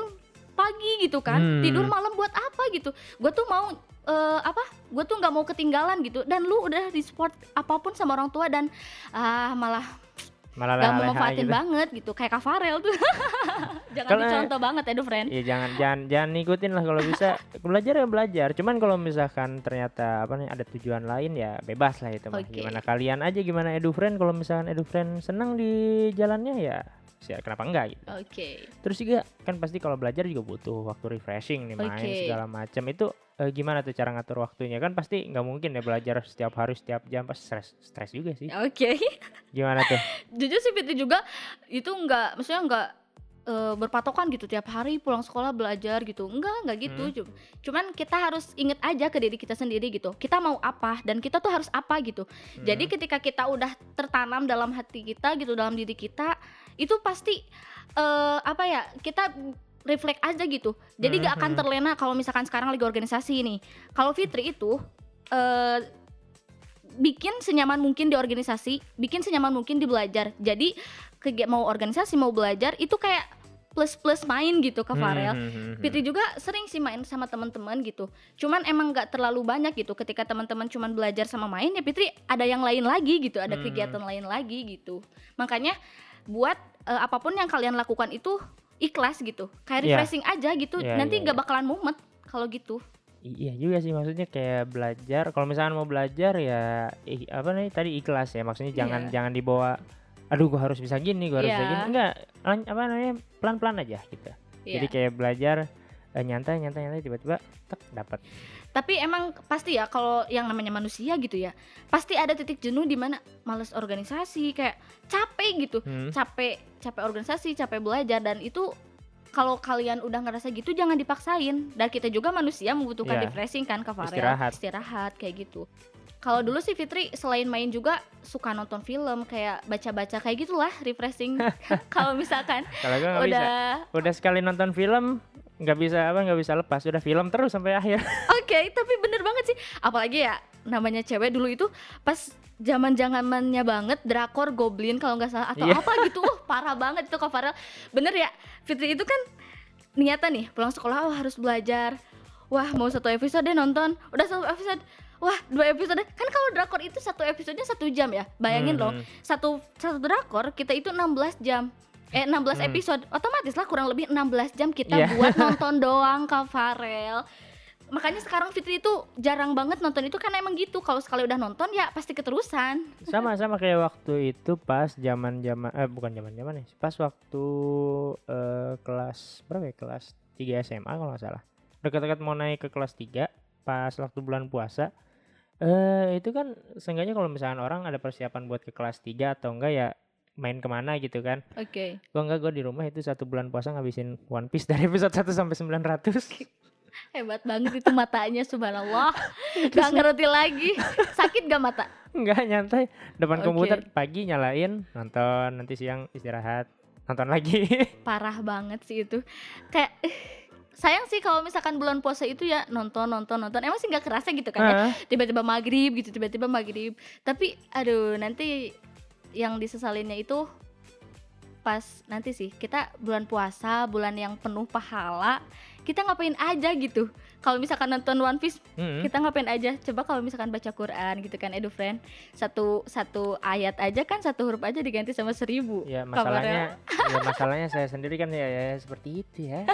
pagi 0.53 1.01
gitu 1.01 1.19
kan 1.19 1.37
Hmm. 1.37 1.61
tidur 1.61 1.83
malam 1.83 2.13
buat 2.13 2.29
apa 2.29 2.63
gitu 2.71 2.89
gua 3.17 3.29
tuh 3.29 3.45
mau 3.45 3.73
eh, 4.03 4.39
apa 4.39 4.59
gue 4.85 5.03
tuh 5.03 5.15
nggak 5.15 5.31
mau 5.31 5.43
ketinggalan 5.43 5.99
gitu 6.01 6.21
dan 6.23 6.43
lu 6.43 6.61
udah 6.61 6.89
di 6.89 6.99
support 6.99 7.31
apa 7.53 7.79
pun 7.79 7.91
sama 7.91 8.13
orang 8.13 8.27
tua 8.27 8.47
dan 8.47 8.67
ah 9.09 9.51
malah 9.53 9.83
malah 10.53 10.75
gak 10.75 10.85
leha-leha 10.85 10.99
memanfaatin 11.01 11.39
gitu. 11.39 11.49
banget 11.49 11.87
gitu 11.93 12.11
kayak 12.13 12.31
Kak 12.37 12.43
Farel 12.45 12.77
tuh 12.77 12.93
jangan 13.97 14.09
Kalau- 14.11 14.21
dicontoh 14.21 14.59
banget 14.61 14.83
ya 14.85 14.93
friend 15.01 15.27
Iya 15.29 15.41
jangan 15.43 15.69
jangan 15.73 15.99
jangan 16.05 16.29
ikutin 16.35 16.71
lah 16.73 16.83
kalau 16.83 17.01
bisa 17.01 17.27
belajar 17.65 17.93
ya 17.95 18.05
belajar. 18.05 18.47
Cuman 18.53 18.75
kalau 18.77 18.95
misalkan 18.97 19.49
ternyata 19.61 20.21
apa 20.21 20.33
nih 20.35 20.47
ada 20.49 20.63
tujuan 20.67 21.03
lain 21.03 21.31
ya 21.33 21.57
bebas 21.63 22.05
lah 22.05 22.11
itu 22.11 22.29
mah. 22.29 22.37
Oke. 22.37 22.53
Gimana 22.53 22.79
kalian 22.81 23.25
aja 23.25 23.39
gimana 23.41 23.73
edu 23.73 23.89
friend 23.89 24.21
kalau 24.21 24.29
misalkan 24.29 24.69
edu 24.69 24.85
friend 24.85 25.25
senang 25.25 25.57
di 25.57 25.71
jalannya 26.13 26.55
ya 26.59 26.77
ya 27.25 27.39
kenapa 27.39 27.63
enggak 27.63 27.85
gitu. 27.89 28.03
oke 28.05 28.49
Terus 28.79 28.97
juga 28.97 29.17
kan 29.41 29.55
pasti 29.55 29.77
kalau 29.77 29.95
belajar 29.95 30.23
juga 30.23 30.41
butuh 30.41 30.85
waktu 30.85 31.05
refreshing 31.13 31.65
nih 31.65 31.75
main 31.75 31.93
Oke. 31.93 32.19
segala 32.21 32.45
macam 32.45 32.83
itu 32.85 33.05
eh, 33.35 33.49
gimana 33.49 33.79
tuh 33.79 33.91
cara 33.91 34.11
ngatur 34.11 34.37
waktunya 34.39 34.77
kan 34.77 34.91
pasti 34.91 35.25
nggak 35.25 35.41
mungkin 35.41 35.71
ya 35.71 35.81
belajar 35.81 36.21
setiap 36.21 36.53
hari 36.53 36.73
setiap 36.73 37.03
jam 37.05 37.23
pasti 37.23 37.43
stres 37.45 37.67
stres 37.79 38.11
juga 38.11 38.31
sih. 38.31 38.47
oke 38.49 38.91
Gimana 39.55 39.81
tuh? 39.81 39.99
jujur 40.31 40.59
sih 40.59 40.71
Fitri 40.71 40.95
juga 40.95 41.21
itu 41.67 41.87
nggak 41.87 42.35
maksudnya 42.35 42.61
nggak 42.63 42.87
eh, 43.43 43.75
berpatokan 43.75 44.25
gitu 44.29 44.45
tiap 44.45 44.65
hari 44.65 44.97
pulang 44.97 45.19
sekolah 45.19 45.51
belajar 45.51 46.01
gitu 46.01 46.25
enggak 46.25 46.55
enggak 46.63 46.77
gitu 46.81 47.03
Hmm. 47.03 47.13
Cum- 47.13 47.33
cuman 47.61 47.85
kita 47.91 48.17
harus 48.17 48.49
inget 48.55 48.79
aja 48.79 49.07
ke 49.07 49.17
diri 49.17 49.35
kita 49.35 49.53
sendiri 49.53 49.87
gitu 49.89 50.11
kita 50.13 50.37
mau 50.37 50.57
apa 50.57 50.99
dan 51.01 51.19
kita 51.19 51.37
tuh 51.37 51.49
harus 51.49 51.67
apa 51.69 51.99
gitu 51.99 52.23
jadi 52.57 52.81
Hmm. 52.81 52.91
ketika 52.91 53.17
kita 53.17 53.43
udah 53.45 53.67
tertanam 53.93 54.43
dalam 54.43 54.71
hati 54.71 55.03
kita 55.05 55.35
gitu 55.35 55.53
dalam 55.53 55.73
diri 55.73 55.93
kita 55.93 56.35
itu 56.75 56.95
pasti 56.99 57.43
eh, 57.93 58.39
apa 58.41 58.63
ya 58.63 58.81
kita 58.99 59.29
refleks 59.83 60.17
aja 60.19 60.43
gitu 60.43 60.73
jadi 60.95 61.19
gak 61.19 61.35
akan 61.37 61.51
Mhm. 61.53 61.57
terlena 61.59 61.91
kalau 61.93 62.13
misalkan 62.13 62.43
sekarang 62.43 62.71
lagi 62.71 62.81
organisasi 62.81 63.43
nih 63.43 63.57
kalau 63.91 64.11
Fitri 64.11 64.49
itu 64.49 64.79
eh 65.29 65.79
bikin 66.93 67.41
senyaman 67.41 67.81
mungkin 67.81 68.05
di 68.05 68.13
organisasi, 68.13 68.77
bikin 69.01 69.25
senyaman 69.25 69.49
mungkin 69.49 69.81
di 69.81 69.89
belajar. 69.89 70.29
Jadi 70.37 70.77
kegi- 71.17 71.49
mau 71.49 71.65
organisasi 71.65 72.13
mau 72.13 72.29
belajar 72.29 72.77
itu 72.77 72.93
kayak 72.93 73.25
plus 73.73 73.97
plus 73.97 74.21
main 74.29 74.61
gitu 74.61 74.85
ke 74.85 74.93
Farel. 74.93 75.33
Hmm, 75.33 75.41
hmm, 75.41 75.49
hmm, 75.49 75.65
hmm. 75.73 75.75
Fitri 75.81 76.05
juga 76.05 76.21
sering 76.37 76.69
sih 76.69 76.77
main 76.77 77.01
sama 77.01 77.25
teman-teman 77.25 77.81
gitu. 77.81 78.05
Cuman 78.37 78.61
emang 78.69 78.93
nggak 78.93 79.09
terlalu 79.09 79.41
banyak 79.41 79.73
gitu. 79.73 79.97
Ketika 79.97 80.21
teman-teman 80.21 80.69
cuman 80.69 80.93
belajar 80.93 81.25
sama 81.25 81.49
main 81.49 81.73
ya 81.73 81.81
Fitri 81.81 82.13
ada 82.29 82.45
yang 82.45 82.61
lain 82.61 82.85
lagi 82.85 83.17
gitu, 83.17 83.41
ada 83.41 83.57
kegiatan 83.57 83.97
lain 83.97 84.29
lagi 84.29 84.77
gitu. 84.77 85.01
Makanya 85.33 85.73
buat 86.25 86.55
eh, 86.83 86.99
apa 86.99 87.17
pun 87.17 87.31
yang 87.31 87.47
kalian 87.47 87.73
lakukan 87.73 88.09
itu 88.09 88.39
ikhlas 88.77 89.19
gitu. 89.19 89.47
Kayak 89.63 89.81
Iya. 89.81 89.87
refreshing 89.95 90.23
aja 90.23 90.49
gitu. 90.53 90.77
Iya, 90.77 90.97
Nanti 90.97 91.15
iya, 91.17 91.23
nggak 91.23 91.35
iya. 91.35 91.41
bakalan 91.41 91.65
mumet 91.65 91.95
kalau 92.25 92.45
gitu. 92.45 92.83
I- 93.21 93.47
Iya 93.47 93.53
juga 93.55 93.77
sih 93.79 93.91
maksudnya 93.91 94.27
kayak 94.27 94.67
belajar 94.67 95.31
kalau 95.31 95.47
misalkan 95.47 95.73
mau 95.73 95.87
belajar 95.87 96.35
ya 96.35 96.91
i- 97.05 97.23
apa 97.25 97.49
nih 97.53 97.71
tadi 97.71 97.95
ikhlas 97.95 98.35
ya 98.35 98.43
maksudnya 98.43 98.75
jangan 98.75 99.07
Iya. 99.07 99.11
jangan 99.11 99.31
dibawa 99.31 99.79
aduh 100.27 100.49
gua 100.49 100.67
harus 100.67 100.77
bisa 100.77 100.99
gini 100.99 101.31
gua 101.31 101.39
harus 101.39 101.47
bisa 101.49 101.61
Iya. 101.61 101.71
gini 101.71 101.83
enggak 101.87 102.11
apa 102.67 102.81
namanya 102.83 103.13
pelan-pelan 103.39 103.79
aja 103.79 104.03
gitu 104.03 104.31
jadi 104.65 104.75
Iya. 104.81 104.91
kayak 104.91 105.11
belajar 105.13 105.55
eh, 106.11 106.19
nyantai 106.21 106.59
nyantai 106.59 106.83
nyantai 106.83 106.99
tiba-tiba 106.99 107.39
tek 107.65 107.79
dapat 107.91 108.19
Tapi 108.73 108.97
emang 108.97 109.37
pasti 109.45 109.77
ya 109.77 109.85
kalau 109.85 110.25
yang 110.27 110.49
namanya 110.49 110.73
manusia 110.73 111.13
gitu 111.15 111.37
ya, 111.37 111.53
pasti 111.87 112.17
ada 112.17 112.33
titik 112.33 112.57
jenuh 112.57 112.83
di 112.83 112.97
mana 112.97 113.21
males 113.45 113.69
organisasi, 113.69 114.49
kayak 114.51 114.81
capek 115.05 115.51
gitu. 115.61 115.79
hmm. 115.85 116.09
Capek 116.09 116.57
capek 116.81 117.03
organisasi, 117.05 117.53
capek 117.53 117.79
belajar 117.79 118.17
dan 118.19 118.41
itu 118.41 118.73
kalau 119.29 119.57
kalian 119.57 119.97
udah 120.01 120.21
ngerasa 120.21 120.49
gitu 120.49 120.73
jangan 120.73 120.93
dipaksain 120.93 121.73
dan 121.73 121.87
kita 121.87 122.05
juga 122.05 122.29
manusia 122.29 122.73
membutuhkan 122.73 123.17
Iya. 123.17 123.29
refreshing 123.29 123.65
kan 123.65 123.81
Kak 123.81 123.97
Farel 123.97 124.13
Istirahat. 124.13 124.51
istirahat 124.53 125.11
kayak 125.17 125.49
gitu 125.49 125.65
kalau 126.23 126.39
dulu 126.39 126.63
sih 126.63 126.71
Fitri 126.71 127.11
selain 127.11 127.43
main 127.43 127.67
juga 127.67 127.99
suka 128.23 128.55
nonton 128.55 128.79
film 128.79 129.27
kayak 129.27 129.67
baca-baca 129.67 130.23
kayak 130.23 130.47
gitulah 130.47 130.71
refreshing 130.79 131.35
kalau 131.93 132.15
misalkan 132.15 132.63
Kalau 132.79 132.95
gue 132.95 133.09
nggak 133.11 133.27
bisa. 133.27 133.35
udah 133.35 133.51
Udah 133.91 134.13
sekali 134.15 134.39
nonton 134.39 134.71
film 134.71 135.19
nggak 135.59 135.77
bisa 135.77 135.99
apa 136.09 136.23
nggak 136.23 136.39
bisa 136.39 136.53
lepas. 136.55 136.81
Udah 136.87 137.03
film 137.03 137.27
terus 137.27 137.51
sampai 137.51 137.75
akhir. 137.75 137.99
Oke, 138.39 138.71
tapi 138.71 138.93
bener 139.03 139.21
banget 139.21 139.53
sih. 139.53 139.57
Apalagi 139.83 140.23
ya 140.23 140.39
namanya 140.63 141.03
cewek 141.03 141.29
dulu 141.35 141.51
itu 141.51 141.67
pas 142.07 142.31
zaman 142.57 142.95
zamannya 142.95 143.63
banget 143.67 143.99
drakor 144.07 144.55
Goblin 144.55 144.97
kalau 144.97 145.19
nggak 145.19 145.31
salah 145.31 145.51
atau 145.51 145.67
Iya. 145.67 145.83
apa 145.83 145.91
gitu. 146.07 146.23
Uh, 146.23 146.39
parah 146.47 146.75
banget 146.79 147.11
itu 147.11 147.17
Kak 147.19 147.31
Farel. 147.31 147.51
Bener 147.91 148.15
ya, 148.15 148.29
Fitri 148.63 148.95
itu 148.95 149.03
kan 149.03 149.19
niatan 149.93 150.31
nih 150.33 150.45
pulang 150.55 150.71
sekolah 150.71 151.11
oh, 151.11 151.13
harus 151.13 151.35
belajar. 151.35 151.99
Wah, 152.47 152.69
mau 152.77 152.87
satu 152.87 153.09
episode 153.09 153.43
deh 153.43 153.55
nonton. 153.55 153.99
Udah 154.13 154.25
satu 154.25 154.45
episode. 154.47 154.79
Wah, 155.17 155.37
dua 155.47 155.65
episode. 155.67 155.99
Kan 155.99 156.27
kalau 156.27 156.47
drakor 156.51 156.79
itu 156.79 156.97
satu 156.97 157.21
episodenya 157.21 157.63
satu 157.63 157.85
jam 157.87 158.09
ya. 158.09 158.25
Bayangin 158.35 158.75
loh, 158.75 158.91
Hmm. 158.91 159.03
satu 159.19 159.49
satu 159.75 159.97
drakor 159.97 160.51
kita 160.51 160.71
itu 160.71 160.89
16 160.89 161.37
jam. 161.39 161.69
Eh 162.09 162.23
16 162.23 162.55
Hmm. 162.55 162.67
episode. 162.67 163.01
Otomatis 163.07 163.53
lah 163.53 163.65
kurang 163.65 163.87
lebih 163.87 164.05
16 164.07 164.51
jam 164.51 164.69
kita 164.69 164.93
Iya. 164.95 165.07
buat 165.11 165.33
nonton 165.61 165.79
doang 165.79 166.23
Kak 166.23 166.45
Farel. 166.47 167.23
Makanya 167.85 168.19
sekarang 168.19 168.49
Fitri 168.49 168.77
itu 168.77 168.89
jarang 169.15 169.53
banget 169.53 169.77
nonton 169.77 170.01
itu 170.03 170.17
karena 170.17 170.37
emang 170.37 170.53
gitu. 170.53 170.77
Kalau 170.79 170.97
sekali 170.97 171.23
udah 171.23 171.37
nonton 171.37 171.69
ya 171.71 171.87
pasti 171.89 172.11
keterusan. 172.11 172.81
sama 173.03 173.33
sama 173.33 173.55
kayak 173.55 173.79
waktu 173.79 174.33
itu 174.33 174.57
pas 174.57 174.91
zaman 174.91 175.39
zaman 175.39 175.69
eh 175.71 175.85
bukan 175.85 176.09
zaman 176.11 176.33
zaman 176.33 176.53
nih 176.55 176.67
pas 176.75 176.93
waktu 176.95 177.45
eh, 178.25 178.73
kelas 178.79 179.19
berapa 179.43 179.63
ya 179.63 179.75
kelas 179.75 180.03
3 180.33 180.65
SMA 180.65 180.89
kalau 180.89 181.07
nggak 181.07 181.21
salah 181.21 181.43
dekat-dekat 181.79 182.17
mau 182.17 182.33
naik 182.33 182.59
ke 182.59 182.67
kelas 182.67 182.93
3 182.93 183.29
pas 183.63 183.91
waktu 183.95 184.19
bulan 184.19 184.51
puasa 184.51 184.91
eh 185.63 186.19
itu 186.19 186.35
kan 186.35 186.53
seenggaknya 186.75 187.15
kalau 187.15 187.31
misalkan 187.31 187.63
orang 187.63 187.87
ada 187.87 187.97
persiapan 187.97 188.51
buat 188.51 188.61
ke 188.61 188.75
kelas 188.75 188.99
3 188.99 189.39
atau 189.39 189.55
enggak 189.55 189.71
ya 189.71 189.87
main 190.35 190.59
ke 190.59 190.67
mana 190.67 190.97
gitu 190.99 191.23
kan 191.23 191.45
Oke. 191.55 192.03
gua 192.11 192.27
enggak 192.27 192.39
gua 192.43 192.51
di 192.51 192.61
rumah 192.65 192.83
itu 192.83 192.99
satu 192.99 193.23
bulan 193.23 193.47
puasa 193.53 193.71
ngabisin 193.71 194.19
One 194.27 194.51
Piece 194.51 194.67
dari 194.67 194.89
episode 194.89 195.13
1 195.13 195.29
sampai 195.31 195.55
900 195.55 196.11
Hebat 197.13 197.41
banget 197.41 197.81
itu 197.81 197.89
matanya 197.89 198.45
subhanallah. 198.45 199.09
Gak 199.73 199.97
ngerti 199.97 200.29
lagi. 200.29 200.77
Sakit 201.17 201.49
gak 201.49 201.57
mata? 201.57 201.85
enggak 202.13 202.45
nyantai 202.45 202.93
depan 203.17 203.41
Oke. 203.41 203.45
komputer 203.49 203.79
pagi 203.89 204.29
nyalain 204.29 204.85
nonton 204.93 205.49
nanti 205.57 205.73
siang 205.73 206.05
istirahat 206.13 206.69
nonton 207.09 207.25
lagi 207.25 207.65
Parah 208.07 208.37
banget 208.45 208.85
sih 208.85 209.01
itu. 209.03 209.25
Kayak 209.73 209.97
sayang 210.73 211.05
sih 211.07 211.21
kalau 211.21 211.45
misalkan 211.45 211.77
bulan 211.77 212.01
puasa 212.01 212.25
itu 212.25 212.43
ya 212.43 212.65
nonton 212.69 213.05
nonton 213.09 213.37
nonton. 213.37 213.61
Emang 213.61 213.79
sih 213.79 213.89
nggak 213.89 214.05
kerasa 214.05 214.33
gitu 214.33 214.49
kan 214.49 214.61
ya? 214.61 214.75
Hah? 214.89 214.91
tiba-tiba 215.07 215.41
maghrib 215.45 215.93
gitu 216.01 216.09
tiba-tiba 216.09 216.49
maghrib. 216.49 216.97
Tapi 217.21 217.55
aduh 217.69 218.17
nanti 218.17 218.73
yang 219.33 219.57
disesalinnya 219.57 220.17
itu 220.17 220.45
pas 221.63 222.03
nanti 222.11 222.35
sih 222.35 222.51
kita 222.51 222.91
bulan 222.99 223.23
puasa 223.23 223.87
bulan 223.87 224.13
yang 224.19 224.35
penuh 224.35 224.67
pahala 224.67 225.39
kita 225.83 225.99
ngapain 226.01 226.31
aja 226.33 226.69
gitu 226.73 227.11
kalau 227.37 227.59
misalkan 227.59 227.87
nonton 227.87 228.15
One 228.17 228.37
Piece 228.37 228.55
Mm-mm. 228.73 229.03
kita 229.03 229.19
ngapain 229.19 229.43
aja 229.45 229.75
coba 229.77 230.01
kalau 230.03 230.19
misalkan 230.19 230.47
baca 230.47 230.67
Quran 230.69 231.19
gitu 231.19 231.35
kan 231.35 231.51
edu 231.51 231.67
friend 231.67 231.99
satu 232.31 232.81
satu 232.85 233.35
ayat 233.37 233.75
aja 233.77 234.01
kan 234.01 234.17
satu 234.17 234.47
huruf 234.47 234.61
aja 234.61 234.79
diganti 234.79 235.11
sama 235.11 235.31
seribu 235.31 235.83
Ya 235.83 236.03
Kabarnya. 236.03 236.07
masalahnya, 236.07 236.63
ya 237.11 237.17
masalahnya 237.21 237.67
saya 237.67 237.85
sendiri 237.85 238.15
kan 238.15 238.27
ya, 238.27 238.43
ya 238.43 238.65
seperti 238.77 239.09
itu 239.21 239.39
ya. 239.45 239.67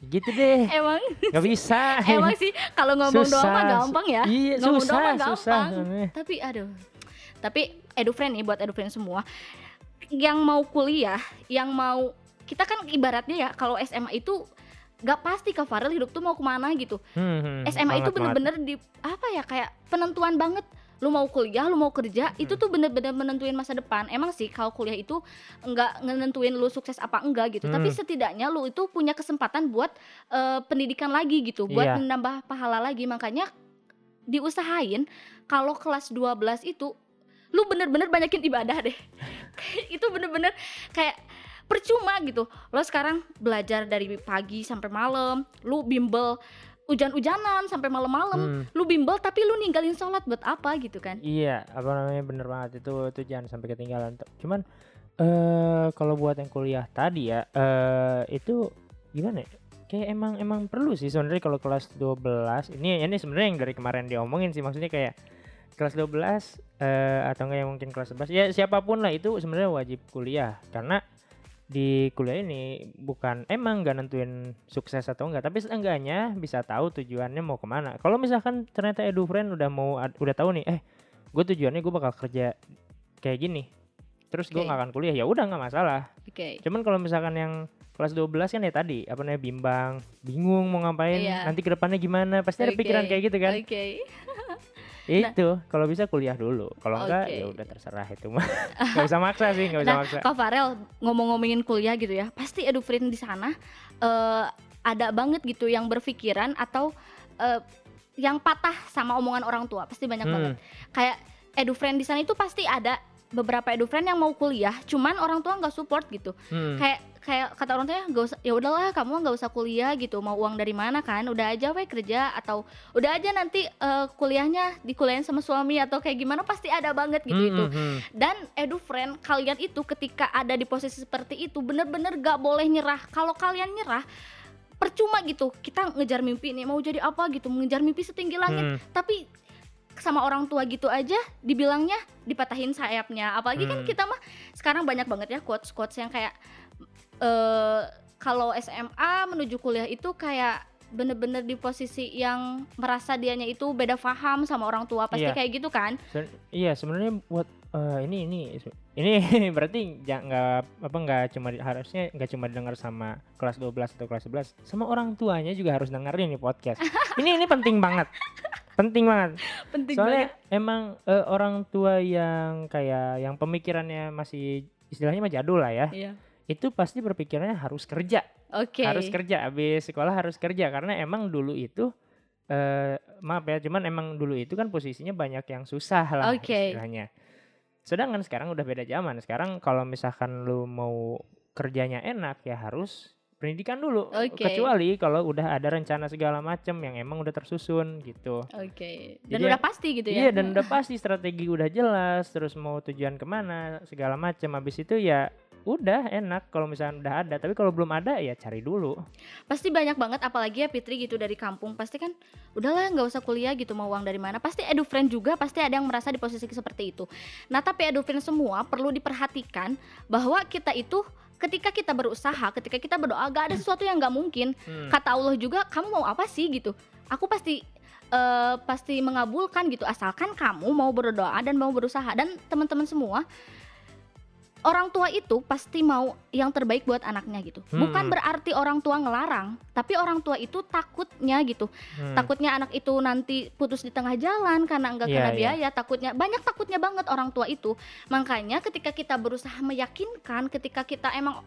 gitu 0.00 0.30
deh, 0.30 0.70
emang 0.70 1.02
nggak 1.28 1.42
bisa. 1.44 1.98
emang 2.06 2.30
sih 2.32 2.54
kalau 2.72 2.94
ngomong 2.94 3.26
doang 3.26 3.42
mah 3.44 3.62
Susah. 3.66 3.72
gampang 3.82 4.06
ya 4.06 4.22
Iya 4.24 4.54
ngomong 4.56 4.78
susah, 4.78 4.94
doang 4.94 5.02
mah 5.02 5.16
susah. 5.26 5.26
gampang. 5.26 5.66
sebenarnya. 5.74 6.08
tapi 6.14 6.34
aduh 6.38 6.68
tapi 7.38 7.60
edufriend 7.92 8.32
nih 8.34 8.44
buat 8.44 8.58
edufriend 8.58 8.90
semua 8.90 9.26
yang 10.08 10.38
mau 10.38 10.62
kuliah 10.62 11.18
yang 11.46 11.66
mau 11.68 12.14
kita 12.44 12.62
kan 12.62 12.86
ibaratnya 12.86 13.36
ya 13.36 13.50
kalau 13.52 13.74
SMA 13.76 14.16
itu 14.16 14.46
gak 14.98 15.22
pasti 15.22 15.54
ke 15.54 15.62
Farel 15.62 15.94
hidup 15.94 16.10
tuh 16.10 16.18
mau 16.18 16.34
ke 16.34 16.42
mana 16.42 16.74
gitu. 16.74 16.98
Hmm, 17.14 17.38
hmm, 17.38 17.70
SMA 17.70 18.02
itu 18.02 18.10
bener-bener 18.10 18.54
di 18.58 18.74
apa 18.98 19.26
ya 19.30 19.42
kayak 19.42 19.70
penentuan 19.86 20.34
banget. 20.34 20.66
Lu 20.98 21.14
mau 21.14 21.22
kuliah 21.30 21.70
lu 21.70 21.78
mau 21.78 21.94
kerja 21.94 22.34
itu 22.34 22.58
Hmm. 22.58 22.58
tuh 22.58 22.68
bener-bener 22.68 23.14
menentuin 23.14 23.54
masa 23.54 23.70
depan. 23.70 24.10
Emang 24.10 24.34
sih 24.34 24.50
kalau 24.50 24.74
kuliah 24.74 24.98
itu 24.98 25.22
nggak 25.62 26.02
nentuin 26.02 26.50
lu 26.50 26.66
sukses 26.66 26.98
apa 26.98 27.22
enggak 27.22 27.54
gitu. 27.54 27.70
Tapi 27.70 27.86
Hmm. 27.86 27.94
setidaknya 27.94 28.50
lu 28.50 28.66
itu 28.66 28.90
punya 28.90 29.14
kesempatan 29.14 29.70
buat 29.70 29.94
eh, 30.28 30.58
pendidikan 30.66 31.14
lagi 31.14 31.46
gitu 31.46 31.70
buat 31.70 31.86
Iya. 31.86 32.02
menambah 32.02 32.50
pahala 32.50 32.82
lagi. 32.82 33.06
Makanya 33.06 33.46
diusahain 34.26 35.06
kalau 35.46 35.78
kelas 35.78 36.10
12 36.10 36.66
itu 36.66 36.98
lu 37.48 37.62
bener-bener 37.64 38.10
banyakin 38.10 38.44
ibadah 38.44 38.82
deh. 38.84 38.92
Itu 39.94 40.12
bener-bener 40.12 40.52
kayak 40.92 41.16
percuma 41.68 42.16
gitu. 42.24 42.48
Lo 42.72 42.80
sekarang 42.80 43.22
belajar 43.38 43.84
dari 43.84 44.16
pagi 44.16 44.64
sampai 44.64 44.88
malam 44.88 45.44
lu 45.62 45.84
bimbel 45.84 46.40
hujan-hujanan 46.88 47.68
sampai 47.68 47.92
malam-malam 47.92 48.40
Hmm, 48.40 48.62
lu 48.72 48.88
bimbel 48.88 49.20
tapi 49.20 49.44
lu 49.44 49.60
ninggalin 49.60 49.92
sholat 49.92 50.24
buat 50.24 50.40
apa 50.40 50.80
gitu 50.80 50.98
kan? 51.04 51.20
Iya, 51.20 51.68
apa 51.76 51.90
namanya 51.92 52.22
bener 52.24 52.46
banget. 52.48 52.80
Itu 52.80 53.12
itu 53.12 53.28
jangan 53.28 53.52
sampai 53.52 53.76
ketinggalan. 53.76 54.16
Cuman 54.40 54.64
eh 55.20 55.86
kalau 55.92 56.16
buat 56.16 56.40
yang 56.40 56.48
kuliah 56.48 56.88
tadi 56.88 57.28
ya, 57.28 57.44
eh 57.52 58.24
itu 58.32 58.72
gimana? 59.12 59.44
ya? 59.44 59.48
Kayak 59.88 60.06
emang 60.16 60.32
emang 60.40 60.60
perlu 60.68 60.96
sih 60.96 61.12
sebenarnya 61.12 61.44
kalau 61.44 61.60
kelas 61.60 61.92
12 61.96 62.76
ini 62.76 63.04
ini 63.04 63.16
sebenarnya 63.20 63.46
yang 63.52 63.60
dari 63.60 63.72
kemarin 63.76 64.08
diomongin 64.08 64.56
sih. 64.56 64.64
Maksudnya 64.64 64.88
kayak 64.88 65.12
kelas 65.76 65.92
12 65.92 66.08
eh 66.80 67.20
atau 67.28 67.42
enggak 67.48 67.58
yang 67.60 67.68
mungkin 67.68 67.88
kelas 67.92 68.16
11 68.16 68.32
ya 68.32 68.44
siapa 68.48 68.80
pun 68.80 69.04
lah 69.04 69.12
itu 69.12 69.36
sebenarnya 69.36 69.68
wajib 69.68 70.00
kuliah. 70.08 70.56
Karena 70.72 71.04
di 71.68 72.08
kuliah 72.16 72.40
ini 72.40 72.88
bukan 72.96 73.44
emang 73.46 73.84
nggak 73.84 73.96
nentuin 74.00 74.56
sukses 74.64 75.04
atau 75.04 75.28
enggak 75.28 75.44
tapi 75.44 75.60
seenggaknya 75.60 76.32
bisa 76.32 76.64
tahu 76.64 76.88
tujuannya 76.88 77.44
mau 77.44 77.60
ke 77.60 77.68
mana 77.68 78.00
kalau 78.00 78.16
misalkan 78.16 78.64
ternyata 78.72 79.04
edu 79.04 79.28
friend 79.28 79.52
udah 79.52 79.68
mau 79.68 80.00
udah 80.00 80.34
tahu 80.34 80.56
nih 80.56 80.64
eh 80.64 80.80
gue 81.28 81.44
tujuannya 81.44 81.84
gue 81.84 81.92
bakal 81.92 82.16
kerja 82.16 82.56
kayak 83.20 83.38
gini 83.38 83.68
terus 84.32 84.48
gue 84.48 84.60
Oke. 84.60 84.64
nggak 84.64 84.78
akan 84.80 84.90
kuliah 84.96 85.12
ya 85.12 85.28
udah 85.28 85.44
nggak 85.44 85.60
masalah 85.60 86.08
oke 86.24 86.64
cuman 86.64 86.80
kalau 86.80 86.96
misalkan 86.96 87.36
yang 87.36 87.52
kelas 87.92 88.16
12 88.16 88.32
kan 88.48 88.62
ya 88.64 88.72
tadi 88.72 89.04
apa 89.04 89.20
namanya 89.20 89.40
bimbang 89.42 89.92
bingung 90.24 90.72
mau 90.72 90.80
ngapain 90.86 91.20
Iya. 91.20 91.44
nanti 91.44 91.60
ke 91.60 91.68
depannya 91.68 92.00
gimana 92.00 92.40
pasti 92.40 92.64
ada 92.64 92.72
Oke. 92.72 92.80
pikiran 92.80 93.04
kayak 93.04 93.22
gitu 93.28 93.36
kan 93.36 93.52
oke 93.52 93.84
Ya 95.08 95.32
itu 95.32 95.48
kalau 95.66 95.88
bisa 95.88 96.04
kuliah 96.04 96.36
dulu 96.36 96.68
kalau 96.78 97.00
enggak 97.00 97.24
Oke. 97.26 97.40
ya 97.40 97.46
udah 97.48 97.64
terserah 97.64 98.06
itu 98.06 98.28
mah 98.28 98.44
nggak 98.92 99.04
bisa 99.08 99.18
maksa 99.18 99.46
sih 99.56 99.66
nggak 99.66 99.80
bisa 99.82 99.88
Nah, 99.88 99.98
maksa 100.04 100.18
Kak 100.20 100.34
Farel 100.36 100.68
ngomong-ngomongin 101.00 101.64
kuliah 101.64 101.96
gitu 101.96 102.12
ya, 102.12 102.28
pasti 102.30 102.62
edufriend 102.62 103.08
di 103.08 103.16
sana 103.16 103.56
eh, 103.98 104.44
ada 104.84 105.06
banget 105.10 105.40
gitu 105.42 105.64
yang 105.64 105.88
berpikiran 105.88 106.52
atau 106.54 106.92
eh, 107.36 107.60
yang 108.18 108.36
patah 108.36 108.74
sama 108.90 109.14
omongan 109.14 109.42
orang 109.42 109.64
tua, 109.64 109.86
pasti 109.86 110.04
banyak 110.04 110.26
Hmm. 110.26 110.34
banget. 110.34 110.52
Kayak 110.90 111.16
edufriend 111.54 111.96
di 111.96 112.04
sana 112.04 112.18
itu 112.18 112.34
pasti 112.34 112.66
ada 112.66 112.98
beberapa 113.28 113.68
edufriend 113.72 114.08
yang 114.08 114.18
mau 114.18 114.32
kuliah, 114.32 114.72
cuman 114.88 115.20
orang 115.20 115.44
tua 115.44 115.60
nggak 115.60 115.74
support 115.74 116.08
gitu. 116.08 116.32
Hmm. 116.48 116.80
Kayak 116.80 117.00
kayak 117.18 117.48
kata 117.60 117.70
orang 117.76 117.84
tua 117.84 117.96
nggak 118.08 118.24
usah, 118.24 118.38
ya 118.40 118.52
udahlah 118.56 118.88
kamu 118.96 119.20
nggak 119.20 119.36
usah 119.36 119.52
kuliah 119.52 119.92
gitu, 120.00 120.16
mau 120.24 120.32
uang 120.40 120.56
dari 120.56 120.72
mana 120.72 121.04
kan? 121.04 121.28
Udah 121.28 121.52
aja 121.52 121.76
we 121.76 121.84
kerja 121.84 122.32
atau 122.32 122.64
udah 122.96 123.20
aja 123.20 123.28
nanti 123.36 123.68
eh, 123.68 124.06
kuliahnya 124.16 124.80
dikuliahin 124.80 125.28
sama 125.28 125.44
suami 125.44 125.76
atau 125.76 126.00
kayak 126.00 126.16
gimana 126.24 126.40
pasti 126.40 126.72
ada 126.72 126.96
banget 126.96 127.20
gitu 127.28 127.36
Hmm, 127.36 127.50
itu. 127.52 127.64
hmm, 127.68 127.76
hmm. 127.76 127.96
Dan 128.16 128.36
edu 128.56 128.80
friend 128.80 129.20
kalian 129.20 129.60
itu 129.60 129.80
ketika 129.84 130.32
ada 130.32 130.56
di 130.56 130.64
posisi 130.64 131.04
seperti 131.04 131.36
itu 131.36 131.60
bener-bener 131.60 132.16
gak 132.16 132.40
boleh 132.40 132.64
nyerah. 132.64 133.04
Kalau 133.12 133.36
kalian 133.36 133.76
nyerah 133.76 134.08
percuma 134.78 135.20
gitu. 135.26 135.52
Kita 135.60 135.92
ngejar 135.92 136.24
mimpi 136.24 136.54
nih 136.54 136.64
mau 136.64 136.78
jadi 136.80 137.02
apa 137.02 137.28
gitu, 137.34 137.50
mengejar 137.52 137.84
mimpi 137.84 138.06
setinggi 138.06 138.38
langit. 138.40 138.64
Hmm. 138.64 138.78
Tapi 138.94 139.28
sama 139.98 140.20
orang 140.20 140.44
tua 140.44 140.62
gitu 140.62 140.86
aja 140.86 141.14
dibilangnya 141.40 141.96
dipatahin 142.22 142.70
sayapnya. 142.70 143.34
Apalagi 143.34 143.64
kan 143.64 143.78
Hmm. 143.78 143.86
kita 143.86 144.02
mah 144.02 144.18
sekarang 144.52 144.82
banyak 144.82 145.04
banget 145.04 145.28
ya 145.30 145.40
quotes 145.40 145.70
quotes 145.70 145.94
yang 145.94 146.08
kayak 146.08 146.32
eh 147.18 147.82
kalau 148.16 148.50
SMA 148.52 149.12
menuju 149.26 149.56
kuliah 149.56 149.86
itu 149.86 150.10
kayak 150.12 150.62
bener-bener 150.88 151.42
di 151.42 151.52
posisi 151.54 152.08
yang 152.10 152.64
merasa 152.74 153.14
dianya 153.14 153.44
itu 153.44 153.68
beda 153.70 153.94
paham 153.94 154.42
sama 154.42 154.64
orang 154.64 154.82
tua 154.82 155.04
pasti 155.04 155.22
Iya. 155.22 155.36
kayak 155.36 155.50
gitu 155.52 155.68
kan 155.68 156.00
Se- 156.08 156.24
iya 156.50 156.72
sebenarnya 156.72 157.20
buat 157.28 157.44
eh, 157.68 157.98
ini 158.02 158.24
ini 158.24 158.40
ini 158.96 159.12
berarti 159.52 160.00
nggak 160.00 160.24
apa 160.80 160.96
nggak 160.98 161.22
cuma 161.30 161.52
harusnya 161.52 162.08
nggak 162.10 162.30
cuma 162.32 162.48
dengar 162.48 162.72
sama 162.72 163.20
kelas 163.36 163.60
12 163.60 163.68
atau 163.92 164.08
kelas 164.08 164.24
11 164.24 164.56
sama 164.64 164.88
orang 164.88 165.12
tuanya 165.12 165.52
juga 165.52 165.76
harus 165.76 165.92
dengerin 165.92 166.32
nih 166.32 166.40
podcast 166.40 166.80
ini 167.20 167.36
ini 167.36 167.44
penting 167.44 167.78
banget 167.78 168.08
penting 168.78 169.04
banget. 169.10 169.42
Penting 169.74 169.96
soalnya 169.98 170.30
banget. 170.30 170.54
emang 170.54 170.82
eh, 171.02 171.24
orang 171.26 171.66
tua 171.66 171.98
yang 171.98 172.70
kayak 172.70 173.26
yang 173.26 173.34
pemikirannya 173.34 174.14
masih 174.14 174.70
istilahnya 174.88 175.20
mah 175.20 175.32
jadul 175.34 175.58
lah 175.58 175.74
ya 175.74 175.86
iya. 175.92 176.10
itu 176.46 176.70
pasti 176.70 177.02
berpikirannya 177.02 177.58
harus 177.58 177.84
kerja. 177.84 178.22
Oke. 178.48 178.80
harus 178.80 179.12
kerja 179.12 179.50
habis 179.50 179.90
sekolah 179.90 180.14
harus 180.14 180.38
kerja. 180.38 180.70
Karena 180.70 180.94
emang 181.02 181.28
dulu 181.28 181.58
itu 181.58 181.90
eh 182.48 182.96
maaf 183.20 183.44
ya 183.44 183.60
cuman 183.60 183.84
emang 183.84 184.16
dulu 184.16 184.32
itu 184.32 184.56
kan 184.56 184.72
posisinya 184.72 185.12
banyak 185.12 185.44
yang 185.52 185.68
susah 185.68 186.06
lah 186.14 186.32
Oke. 186.32 186.72
istilahnya. 186.72 187.12
Sedangkan 187.84 188.24
sekarang 188.24 188.48
udah 188.54 188.64
beda 188.64 188.86
zaman. 188.86 189.18
Sekarang 189.20 189.60
kalau 189.60 189.84
misalkan 189.84 190.46
lu 190.46 190.64
mau 190.64 191.20
kerjanya 191.52 191.98
enak 192.06 192.46
ya 192.46 192.54
harus 192.54 193.17
pendidikan 193.38 193.78
dulu 193.78 194.10
Oke. 194.10 194.50
kecuali 194.50 194.98
kalau 194.98 195.30
udah 195.30 195.54
ada 195.54 195.70
rencana 195.70 196.10
segala 196.10 196.42
macem 196.42 196.74
yang 196.82 196.98
emang 196.98 197.22
udah 197.22 197.30
tersusun 197.30 198.02
gitu 198.02 198.42
Oke. 198.58 199.22
Dan 199.22 199.38
Jadi 199.38 199.42
udah 199.46 199.60
pasti 199.62 199.88
gitu 200.02 200.08
ya. 200.10 200.18
Iya 200.26 200.30
dan 200.34 200.50
udah 200.50 200.66
pasti 200.74 200.98
strategi 200.98 201.46
udah 201.46 201.70
jelas 201.70 202.26
terus 202.34 202.58
mau 202.58 202.82
tujuan 202.82 203.14
ke 203.14 203.22
mana 203.22 203.78
segala 203.86 204.18
macam 204.18 204.58
habis 204.58 204.82
itu 204.82 204.98
ya 204.98 205.30
udah 205.68 206.08
enak 206.08 206.48
kalau 206.48 206.64
misalnya 206.64 206.96
udah 207.02 207.14
ada 207.20 207.34
tapi 207.36 207.52
kalau 207.52 207.68
belum 207.68 207.92
ada 207.92 208.16
ya 208.24 208.32
cari 208.32 208.64
dulu 208.64 208.96
Pasti 209.44 209.68
banyak 209.68 210.00
banget 210.00 210.20
apalagi 210.24 210.64
ya 210.64 210.68
Fitri 210.68 211.04
gitu 211.04 211.20
dari 211.20 211.36
kampung. 211.38 211.76
Pasti 211.76 212.00
kan 212.00 212.12
udahlah 212.56 212.90
nggak 212.90 213.06
usah 213.06 213.22
kuliah 213.22 213.52
gitu 213.54 213.72
mau 213.76 213.86
uang 213.92 214.02
dari 214.02 214.18
mana. 214.18 214.42
Pasti 214.42 214.64
edufriend 214.64 215.12
juga 215.12 215.36
pasti 215.36 215.62
ada 215.62 215.76
yang 215.78 215.86
merasa 215.86 216.10
di 216.10 216.18
posisi 216.20 216.44
seperti 216.44 216.92
itu. 216.92 217.04
Nah, 217.52 217.60
tapi 217.64 217.88
edufriend 217.88 218.20
semua 218.20 218.64
perlu 218.64 218.92
diperhatikan 218.92 219.76
bahwa 220.10 220.40
kita 220.44 220.72
itu 220.76 221.00
ketika 221.38 221.70
kita 221.70 221.94
berusaha, 221.94 222.46
ketika 222.58 222.76
kita 222.76 222.98
berdoa, 222.98 223.24
gak 223.30 223.54
ada 223.54 223.56
sesuatu 223.56 223.86
yang 223.86 223.96
nggak 223.96 224.14
mungkin. 224.14 224.52
Hmm. 224.66 224.90
Kata 224.90 225.14
Allah 225.14 225.34
juga, 225.38 225.64
kamu 225.70 225.88
mau 225.88 226.04
apa 226.04 226.26
sih 226.26 226.50
gitu? 226.50 226.74
Aku 227.08 227.24
pasti 227.30 227.62
eh, 228.12 228.54
pasti 228.66 229.00
mengabulkan 229.00 229.68
gitu 229.72 229.84
asalkan 229.88 230.32
kamu 230.36 230.68
mau 230.72 230.90
berdoa 230.92 231.38
dan 231.40 231.56
mau 231.56 231.72
berusaha 231.72 232.08
dan 232.16 232.36
teman-teman 232.48 232.84
semua 232.84 233.24
orang 234.60 234.90
tua 234.90 235.06
itu 235.06 235.38
pasti 235.40 235.80
mau 235.80 236.12
yang 236.28 236.50
terbaik 236.50 236.82
buat 236.82 237.00
anaknya 237.00 237.38
gitu. 237.40 237.62
Bukan 237.68 238.04
Hmm. 238.04 238.12
berarti 238.12 238.50
orang 238.50 238.78
tua 238.78 238.98
ngelarang, 238.98 239.54
tapi 239.70 239.94
orang 239.94 240.18
tua 240.18 240.34
itu 240.34 240.60
takutnya 240.62 241.38
gitu. 241.42 241.70
Hmm. 241.94 242.14
Takutnya 242.14 242.54
anak 242.54 242.70
itu 242.72 242.90
nanti 242.98 243.54
putus 243.54 243.80
di 243.80 243.88
tengah 243.88 244.14
jalan 244.14 244.66
karena 244.66 244.88
enggak 244.90 245.08
Iya, 245.08 245.16
kena 245.16 245.30
iya. 245.30 245.36
biaya, 245.36 245.68
takutnya 245.70 246.10
banyak 246.10 246.42
takutnya 246.42 246.76
banget 246.76 247.06
orang 247.06 247.30
tua 247.30 247.46
itu. 247.46 247.78
Makanya 248.06 248.58
ketika 248.58 248.90
kita 248.90 249.14
berusaha 249.14 249.58
meyakinkan, 249.58 250.50
ketika 250.50 250.82
kita 250.82 251.14
emang 251.14 251.40